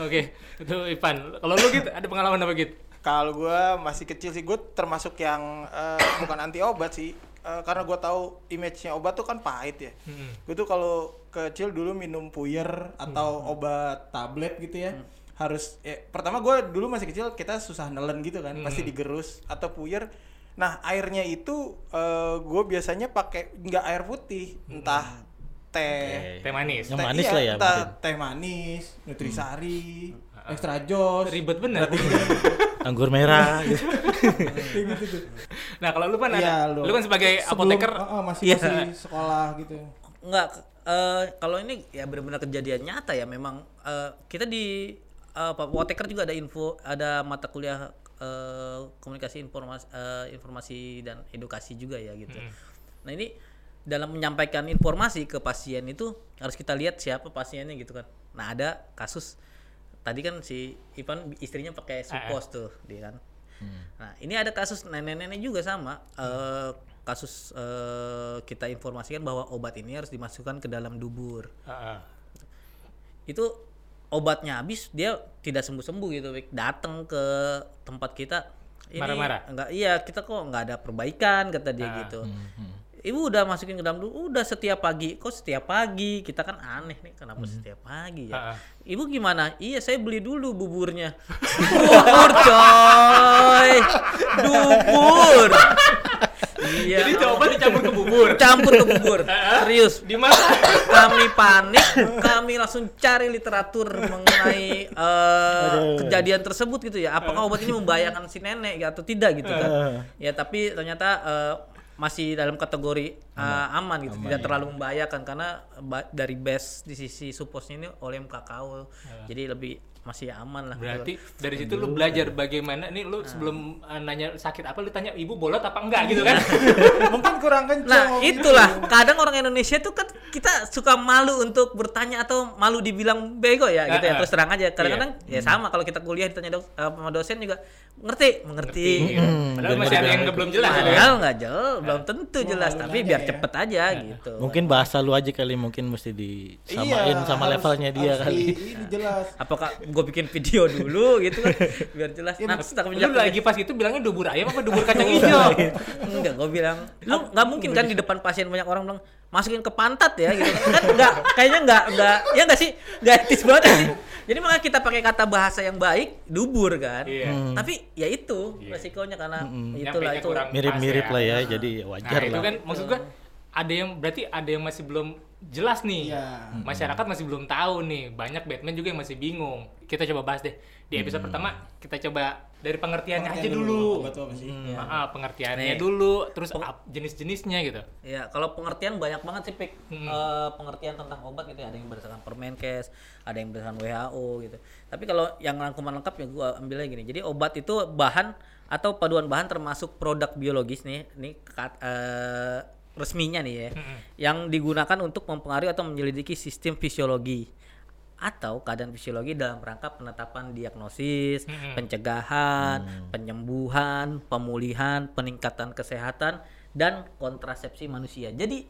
Oke, 0.00 0.32
itu 0.56 0.76
Ipan. 0.96 1.36
Kalau 1.36 1.54
lu 1.54 1.66
gitu 1.68 1.88
ada 1.92 2.06
pengalaman 2.08 2.40
apa 2.40 2.52
gitu? 2.56 2.72
Kalau 3.00 3.32
gua 3.32 3.80
masih 3.80 4.04
kecil 4.04 4.32
sih, 4.32 4.44
gue 4.44 4.56
termasuk 4.76 5.16
yang 5.20 5.68
eh, 5.68 6.00
bukan 6.20 6.36
anti 6.40 6.60
obat 6.64 6.96
sih. 6.96 7.12
Eh, 7.40 7.60
karena 7.64 7.84
gua 7.84 7.96
tahu 8.00 8.40
image-nya 8.52 8.96
obat 8.96 9.16
tuh 9.16 9.24
kan 9.24 9.40
pahit 9.40 9.76
ya. 9.80 9.92
Hmm. 10.08 10.32
Gue 10.44 10.54
tuh 10.56 10.68
kalau 10.68 11.12
kecil 11.28 11.72
dulu 11.72 11.92
minum 11.92 12.28
puyer 12.32 12.68
atau 12.96 13.44
obat 13.52 14.12
tablet 14.12 14.56
gitu 14.60 14.76
ya. 14.88 14.92
Harus 15.40 15.80
ya, 15.80 15.96
pertama 16.06 16.38
gua 16.38 16.60
dulu 16.60 16.86
masih 16.86 17.08
kecil 17.08 17.32
kita 17.32 17.56
susah 17.58 17.88
nelen 17.88 18.20
gitu 18.20 18.38
kan, 18.38 18.52
pasti 18.60 18.84
digerus 18.84 19.40
atau 19.46 19.72
puyer. 19.72 20.12
Nah, 20.52 20.76
airnya 20.84 21.24
itu 21.24 21.56
eh, 21.88 22.36
gue 22.38 22.62
biasanya 22.66 23.08
pakai 23.08 23.56
nggak 23.56 23.84
air 23.86 24.02
putih, 24.04 24.60
entah 24.68 25.24
teh 25.70 26.38
Teh 26.38 26.52
manis. 26.52 26.86
Yang 26.86 26.98
Teh- 26.98 27.08
manis 27.08 27.24
iya, 27.24 27.32
lah 27.32 27.42
ya 27.42 27.52
entah 27.56 27.76
mungkin. 27.78 28.02
teh 28.02 28.14
manis, 28.14 28.84
nutrisari, 29.02 30.12
extra 30.46 30.74
jos. 30.82 31.26
Ribet 31.26 31.56
bener. 31.58 31.88
anggur 32.80 33.08
merah 33.08 33.60
gitu. 33.68 33.84
Nah, 35.80 35.90
kalau 35.90 36.08
lu 36.08 36.16
kan 36.16 36.32
ada, 36.32 36.68
lu. 36.68 36.84
lu 36.84 36.90
kan 36.90 37.00
sebagai 37.00 37.40
Sebelum- 37.40 37.76
apoteker 37.76 37.92
oh, 37.94 38.08
oh, 38.10 38.22
masih 38.22 38.44
Iya. 38.46 38.56
masih 38.58 38.96
sekolah 38.98 39.46
gitu. 39.56 39.76
Enggak, 40.20 40.46
eh, 40.84 41.24
kalau 41.36 41.56
ini 41.56 41.84
ya 41.90 42.04
benar-benar 42.04 42.40
kejadian 42.40 42.80
nyata 42.82 43.12
ya 43.12 43.24
memang 43.24 43.64
eh, 43.82 44.10
kita 44.26 44.44
di 44.44 44.96
eh, 45.40 45.50
apa, 45.56 45.64
apoteker 45.64 46.04
juga 46.04 46.28
ada 46.28 46.36
info 46.36 46.76
ada 46.84 47.24
mata 47.24 47.48
kuliah 47.48 47.88
eh, 48.20 48.80
komunikasi 49.00 49.40
informasi 49.40 49.86
eh, 49.88 50.26
informasi 50.36 50.78
dan 51.00 51.24
edukasi 51.32 51.80
juga 51.80 51.96
ya 51.96 52.12
gitu. 52.12 52.36
Nah, 53.08 53.12
ini 53.16 53.32
dalam 53.80 54.12
menyampaikan 54.12 54.68
informasi 54.68 55.24
ke 55.24 55.40
pasien 55.40 55.88
itu 55.88 56.12
harus 56.36 56.52
kita 56.52 56.76
lihat 56.76 57.00
siapa 57.00 57.32
pasiennya 57.32 57.72
gitu 57.80 57.96
kan. 57.96 58.04
Nah, 58.36 58.52
ada 58.52 58.84
kasus 58.92 59.40
tadi 60.04 60.20
kan 60.20 60.44
si 60.44 60.76
Ivan 61.00 61.32
istrinya 61.40 61.72
pakai 61.72 62.04
supos 62.04 62.52
tuh 62.52 62.68
dia 62.84 63.08
kan. 63.08 63.16
Nah, 64.00 64.12
ini 64.24 64.36
ada 64.36 64.52
kasus 64.56 64.88
nenek-nenek 64.88 65.40
juga 65.40 65.60
sama. 65.60 66.00
eh, 66.16 66.72
kasus 67.00 67.50
eh, 67.56 68.38
kita 68.44 68.68
informasikan 68.68 69.24
bahwa 69.24 69.48
obat 69.50 69.74
ini 69.80 69.96
harus 69.96 70.12
dimasukkan 70.12 70.60
ke 70.60 70.68
dalam 70.68 71.00
dubur. 71.00 71.48
Heeh. 71.64 71.98
Itu 73.28 73.69
obatnya 74.10 74.58
habis 74.58 74.90
dia 74.90 75.16
tidak 75.40 75.62
sembuh-sembuh 75.64 76.08
gitu, 76.12 76.28
Wik. 76.34 76.52
Datang 76.52 77.06
ke 77.06 77.24
tempat 77.86 78.12
kita 78.14 78.38
Marah-marah? 78.90 79.46
enggak 79.46 79.68
iya 79.70 80.02
kita 80.02 80.26
kok 80.26 80.50
nggak 80.50 80.62
ada 80.66 80.74
perbaikan 80.74 81.54
kata 81.54 81.70
dia 81.70 81.88
gitu. 82.02 82.26
Ibu 83.00 83.32
udah 83.32 83.48
masukin 83.48 83.80
ke 83.80 83.84
dalam 83.86 83.96
dulu, 83.96 84.28
udah 84.28 84.44
setiap 84.44 84.84
pagi. 84.84 85.16
Kok 85.16 85.32
setiap 85.32 85.72
pagi? 85.72 86.20
Kita 86.20 86.44
kan 86.44 86.60
aneh 86.60 87.00
nih, 87.00 87.16
kenapa 87.16 87.40
setiap 87.48 87.80
pagi 87.80 88.28
ya? 88.28 88.36
Ah, 88.36 88.44
ah. 88.52 88.56
Ibu 88.84 89.08
gimana? 89.08 89.56
Iya, 89.56 89.80
saya 89.80 89.96
beli 89.96 90.20
dulu 90.20 90.52
buburnya. 90.52 91.16
Bubur, 91.80 92.30
coy. 92.44 93.72
Dubur. 94.44 95.48
Iya. 96.60 96.96
Jadi 97.00 97.12
coba 97.60 97.76
dicampur 97.76 97.82
ke 97.84 97.92
bubur. 97.92 98.28
campur 98.34 98.72
ke 98.72 98.86
bubur. 98.88 99.20
Serius. 99.62 99.94
Di 100.00 100.16
mana? 100.16 100.34
Kami 100.88 101.24
panik, 101.36 101.86
kami 102.18 102.56
langsung 102.56 102.88
cari 102.96 103.28
literatur 103.28 103.88
mengenai 103.92 104.88
eh, 104.88 105.78
kejadian 106.00 106.40
tersebut 106.40 106.80
gitu 106.88 106.98
ya. 106.98 107.14
Apakah 107.14 107.44
obat 107.44 107.60
ini 107.60 107.76
membahayakan 107.76 108.26
si 108.26 108.40
nenek 108.40 108.80
ya, 108.80 108.90
atau 108.90 109.04
tidak 109.04 109.44
gitu 109.44 109.52
kan? 109.52 109.70
Ya 110.16 110.32
tapi 110.32 110.72
ternyata 110.72 111.08
eh, 111.20 111.54
masih 112.00 112.32
dalam 112.32 112.56
kategori 112.56 113.12
eh, 113.36 113.76
aman 113.76 114.00
gitu, 114.08 114.16
tidak 114.24 114.40
terlalu 114.40 114.72
membahayakan 114.72 115.20
karena 115.20 115.48
ba- 115.84 116.08
dari 116.08 116.32
base 116.32 116.88
di 116.88 116.96
sisi 116.96 117.28
suposnya 117.28 117.76
ini 117.76 117.88
oleh 118.00 118.16
kakao, 118.24 118.88
jadi 119.28 119.52
lebih 119.52 119.76
masih 120.00 120.32
aman 120.32 120.72
lah. 120.72 120.76
Berarti 120.80 121.20
dari 121.36 121.56
situ 121.60 121.76
lu 121.76 121.92
belajar 121.92 122.32
bagaimana 122.32 122.88
nih 122.88 123.04
lu 123.04 123.20
sebelum 123.20 123.84
uh, 123.84 124.00
nanya 124.00 124.32
sakit 124.32 124.64
apa 124.64 124.80
lu 124.80 124.88
tanya 124.88 125.12
ibu 125.12 125.36
bolot 125.36 125.60
apa 125.60 125.76
enggak 125.76 126.08
gitu 126.08 126.24
kan? 126.24 126.40
Mungkin 127.14 127.34
kurang 127.36 127.64
kencang. 127.68 127.88
Nah, 127.88 128.04
gitu. 128.24 128.48
itulah 128.48 128.68
kadang 128.88 129.20
orang 129.20 129.44
Indonesia 129.44 129.76
tuh 129.76 129.92
kan 129.92 130.08
kita 130.32 130.72
suka 130.72 130.96
malu 130.96 131.44
untuk 131.44 131.76
bertanya 131.76 132.24
atau 132.24 132.56
malu 132.56 132.80
dibilang 132.80 133.36
bego 133.36 133.68
ya 133.68 133.86
gitu 133.92 134.04
ya. 134.08 134.10
Ah, 134.10 134.16
ah. 134.16 134.18
Terus 134.24 134.30
terang 134.32 134.50
aja. 134.50 134.66
Kadang-kadang 134.72 135.10
ya 135.28 135.40
sama 135.44 135.68
kalau 135.68 135.84
kita 135.84 136.00
kuliah 136.00 136.32
ditanya 136.32 136.56
dok, 136.56 136.64
eh, 136.80 136.88
sama 136.88 137.10
dosen 137.12 137.36
juga 137.36 137.60
ngerti, 138.00 138.30
mengerti. 138.48 138.90
Iya. 139.12 139.24
Padahal 139.60 139.76
masih 139.76 139.96
ada 140.00 140.08
yang 140.08 140.22
belum 140.32 140.48
jelas 140.48 140.70
gitu? 140.72 140.88
Padahal 140.88 141.12
nggak 141.20 141.36
jelas, 141.36 141.76
belum 141.84 142.00
tentu 142.08 142.38
jelas, 142.48 142.72
tapi 142.72 142.98
biar 143.04 143.20
cepet 143.28 143.52
aja 143.52 143.82
gitu. 144.00 144.32
mungkin 144.40 144.64
bahasa 144.64 144.96
lu 145.04 145.12
aja 145.12 145.28
kali 145.28 145.52
mungkin 145.58 145.92
mesti 145.92 146.10
disamain 146.16 147.12
Iya, 147.12 147.28
sama 147.28 147.44
harus- 147.44 147.60
levelnya 147.60 147.90
dia 147.92 148.16
harus 148.16 148.24
kali 148.24 148.40
Ini 148.72 148.84
jelas. 148.88 149.26
Apakah 149.36 149.68
gue 149.90 150.04
bikin 150.08 150.26
video 150.26 150.64
dulu 150.66 151.18
gitu 151.18 151.42
kan 151.42 151.54
biar 151.92 152.10
jelas. 152.14 152.34
Nah, 152.40 152.56
terus 152.56 152.70
tak 152.70 152.86
Lu 152.86 153.10
lagi 153.10 153.40
pas 153.42 153.54
itu 153.54 153.72
bilangnya 153.74 154.00
dubur 154.00 154.30
ayam 154.30 154.48
apa 154.48 154.62
dubur 154.62 154.82
kacang 154.86 155.06
hijau? 155.06 155.50
enggak 156.06 156.34
gue 156.38 156.48
bilang 156.48 156.78
lu 157.04 157.16
nggak 157.30 157.46
mungkin 157.46 157.70
kan 157.74 157.84
di 157.84 157.94
depan 157.94 158.22
pasien 158.22 158.46
banyak 158.46 158.64
orang 158.64 158.82
bilang 158.86 159.00
masukin 159.30 159.62
ke 159.62 159.70
pantat 159.70 160.14
ya 160.16 160.30
gitu 160.32 160.46
kan. 160.48 160.62
Kan 160.72 160.82
enggak 160.94 161.12
kayaknya 161.34 161.58
enggak 161.66 161.82
enggak 161.90 162.16
ya 162.32 162.42
enggak 162.46 162.60
sih? 162.60 162.70
Enggak 163.02 163.14
etis 163.26 163.42
banget 163.42 163.62
sih. 163.68 163.88
Jadi 164.20 164.38
makanya 164.38 164.62
kita 164.62 164.78
pakai 164.78 165.00
kata 165.02 165.24
bahasa 165.26 165.58
yang 165.58 165.74
baik 165.74 166.22
dubur 166.22 166.70
kan. 166.78 167.02
Iya. 167.02 167.50
tapi 167.50 167.82
ya 167.98 168.06
itu 168.06 168.62
resikonya 168.62 169.18
karena 169.18 169.42
itulah 169.74 169.90
Nyampainya 169.90 170.12
itu 170.22 170.28
kurang 170.30 170.46
mirip-mirip 170.54 171.06
pas 171.06 171.14
lah 171.18 171.22
ya 171.22 171.36
jadi 171.50 171.70
Nah, 171.82 171.88
wajar 171.90 172.20
itu 172.22 172.30
lah. 172.30 172.42
kan 172.46 172.54
maksud 172.62 172.84
gua 172.86 173.00
ada 173.50 173.72
yang 173.74 173.98
berarti 173.98 174.22
ada 174.30 174.46
yang 174.46 174.62
masih 174.62 174.82
belum 174.86 175.18
jelas 175.48 175.80
nih. 175.80 176.12
Iya. 176.12 176.52
Masyarakat 176.60 177.04
masih 177.08 177.24
belum 177.24 177.48
tahu 177.48 177.80
nih. 177.82 178.12
Banyak 178.12 178.44
Batman 178.44 178.76
juga 178.76 178.92
yang 178.92 179.00
masih 179.00 179.16
bingung. 179.16 179.64
Kita 179.88 180.04
coba 180.04 180.20
bahas 180.22 180.44
deh. 180.44 180.52
Di 180.86 180.98
episode 180.98 181.22
pertama 181.22 181.54
kita 181.78 181.96
coba 182.04 182.50
dari 182.60 182.76
pengertiannya 182.76 183.30
aja 183.30 183.40
Pengertian 183.40 183.56
dulu. 183.56 184.04
Obat 184.04 184.12
tuh 184.12 184.22
apa 184.28 184.34
sih? 184.36 184.50
Ah, 184.76 184.84
ah, 184.84 185.04
pengertiannya 185.08 185.72
Nih. 185.72 185.80
dulu, 185.80 186.28
terus 186.34 186.50
jenis-jenisnya 186.84 187.58
gitu. 187.64 187.80
ya 188.02 188.28
kalau 188.28 188.52
pengertian 188.52 188.98
banyak 188.98 189.22
banget 189.22 189.42
sih 189.48 189.54
Pik. 189.54 189.72
Hmm. 189.88 190.04
Eh, 190.04 190.48
pengertian 190.58 190.98
tentang 190.98 191.24
obat 191.24 191.46
gitu 191.46 191.62
ada 191.62 191.72
yang 191.72 191.88
berdasarkan 191.88 192.20
Permenkes 192.20 192.90
ada 193.22 193.36
yang 193.38 193.48
berdasarkan 193.48 193.78
WHO 193.78 194.26
gitu 194.42 194.56
tapi 194.88 195.04
kalau 195.06 195.30
yang 195.38 195.56
rangkuman 195.56 195.94
lengkap 195.96 196.14
ya 196.16 196.26
gua 196.26 196.48
ambilnya 196.58 196.84
gini 196.84 197.02
jadi 197.06 197.20
obat 197.22 197.54
itu 197.54 197.86
bahan 197.86 198.34
atau 198.66 198.98
paduan 198.98 199.24
bahan 199.24 199.46
termasuk 199.46 199.96
produk 199.96 200.34
biologis 200.34 200.82
nih 200.82 201.06
nih 201.14 201.32
kat- 201.44 201.78
eh, 201.80 202.60
resminya 203.00 203.40
nih 203.40 203.54
ya 203.56 203.70
yang 204.30 204.52
digunakan 204.52 205.00
untuk 205.00 205.24
mempengaruhi 205.24 205.72
atau 205.72 205.88
menyelidiki 205.88 206.36
sistem 206.36 206.76
fisiologi 206.76 207.48
atau 208.20 208.60
keadaan 208.60 208.92
fisiologi 208.92 209.32
dalam 209.32 209.64
rangka 209.64 209.96
penetapan 209.96 210.52
diagnosis, 210.52 211.48
pencegahan, 211.72 213.08
penyembuhan, 213.08 214.20
pemulihan, 214.28 215.08
peningkatan 215.16 215.72
kesehatan 215.72 216.44
dan 216.76 217.08
kontrasepsi 217.16 217.88
manusia. 217.88 218.28
Jadi 218.28 218.68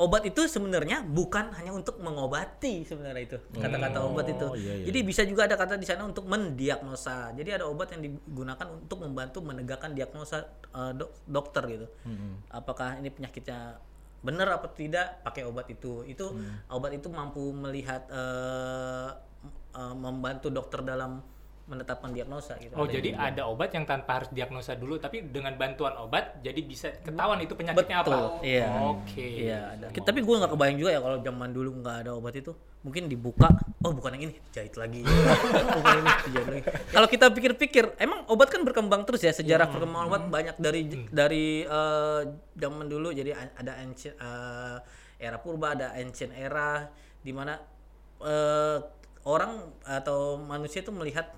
obat 0.00 0.24
itu 0.24 0.48
sebenarnya 0.48 1.04
bukan 1.04 1.52
hanya 1.52 1.70
untuk 1.70 2.00
mengobati 2.00 2.82
sebenarnya 2.82 3.22
itu 3.22 3.38
kata-kata 3.52 3.98
obat 4.02 4.26
itu. 4.26 4.46
iya, 4.56 4.72
iya. 4.74 4.84
Jadi 4.88 4.98
bisa 5.04 5.22
juga 5.22 5.44
ada 5.44 5.54
kata 5.54 5.76
di 5.76 5.84
sana 5.84 6.02
untuk 6.02 6.24
mendiagnosa. 6.24 7.30
Jadi 7.32 7.50
ada 7.52 7.68
obat 7.68 7.92
yang 7.92 8.02
digunakan 8.02 8.66
untuk 8.72 8.98
membantu 8.98 9.38
menegakkan 9.40 9.92
diagnosa 9.92 10.40
eh, 10.66 10.92
dok- 10.94 11.20
dokter 11.26 11.62
gitu. 11.68 11.86
Apakah 12.48 12.96
ini 12.96 13.08
penyakitnya 13.08 13.76
benar 14.20 14.52
apa 14.52 14.68
tidak 14.70 15.20
pakai 15.20 15.44
obat 15.44 15.68
itu. 15.68 16.04
Itu 16.04 16.32
obat 16.68 16.92
itu 16.92 17.08
mampu 17.08 17.52
melihat 17.52 18.08
eh, 18.08 19.08
eh, 19.74 19.94
membantu 19.94 20.48
dokter 20.48 20.80
dalam 20.80 21.20
menetapkan 21.70 22.10
diagnosa 22.10 22.58
gitu. 22.58 22.74
Oh, 22.74 22.82
Ada 22.82 22.98
jadi 22.98 23.14
yang- 23.14 23.22
ada 23.30 23.42
obat 23.46 23.70
yang 23.70 23.86
tanpa 23.86 24.18
harus 24.18 24.30
diagnosa 24.34 24.74
dulu, 24.74 24.98
tapi 24.98 25.22
dengan 25.22 25.54
bantuan 25.54 25.94
obat 25.96 26.42
jadi 26.42 26.58
bisa 26.60 26.90
ketahuan 26.98 27.38
itu 27.38 27.54
penyakitnya 27.54 28.02
Betul, 28.02 28.18
apa. 28.18 28.42
iya. 28.42 28.66
Oke. 28.90 29.22
Iya, 29.46 29.60
ada. 29.78 29.86
Tapi 29.94 30.18
gue 30.18 30.34
nggak 30.34 30.50
kebayang 30.50 30.78
juga 30.82 30.90
ya 30.90 31.00
kalau 31.00 31.18
zaman 31.22 31.48
dulu 31.54 31.70
nggak 31.78 31.96
ada 32.02 32.10
obat 32.18 32.34
itu. 32.34 32.50
Mungkin 32.80 33.06
dibuka, 33.06 33.46
oh 33.84 33.92
bukan 33.92 34.16
yang 34.18 34.32
ini, 34.32 34.34
jahit 34.50 34.74
lagi. 34.74 35.04
bukan 35.78 35.94
ini, 36.00 36.10
jahit 36.32 36.48
lagi. 36.48 36.62
Kalau 36.90 37.06
kita 37.06 37.26
pikir-pikir, 37.30 37.84
emang 38.00 38.26
obat 38.26 38.50
kan 38.50 38.66
berkembang 38.66 39.06
terus 39.06 39.22
ya. 39.22 39.30
Sejarah 39.30 39.70
perkembangan 39.70 40.06
obat 40.10 40.22
banyak 40.26 40.56
dari 40.58 40.82
dari 41.06 41.62
eh, 41.62 42.20
zaman 42.56 42.90
dulu. 42.90 43.14
Jadi 43.14 43.30
ada 43.30 43.72
ancient 43.78 44.16
eh, 44.18 44.76
era 45.20 45.36
purba, 45.38 45.76
ada 45.76 45.92
ancient 45.94 46.32
era, 46.32 46.88
di 47.20 47.30
mana 47.30 47.60
eh, 48.18 48.78
orang 49.28 49.76
atau 49.84 50.40
manusia 50.40 50.80
itu 50.80 50.88
melihat 50.88 51.28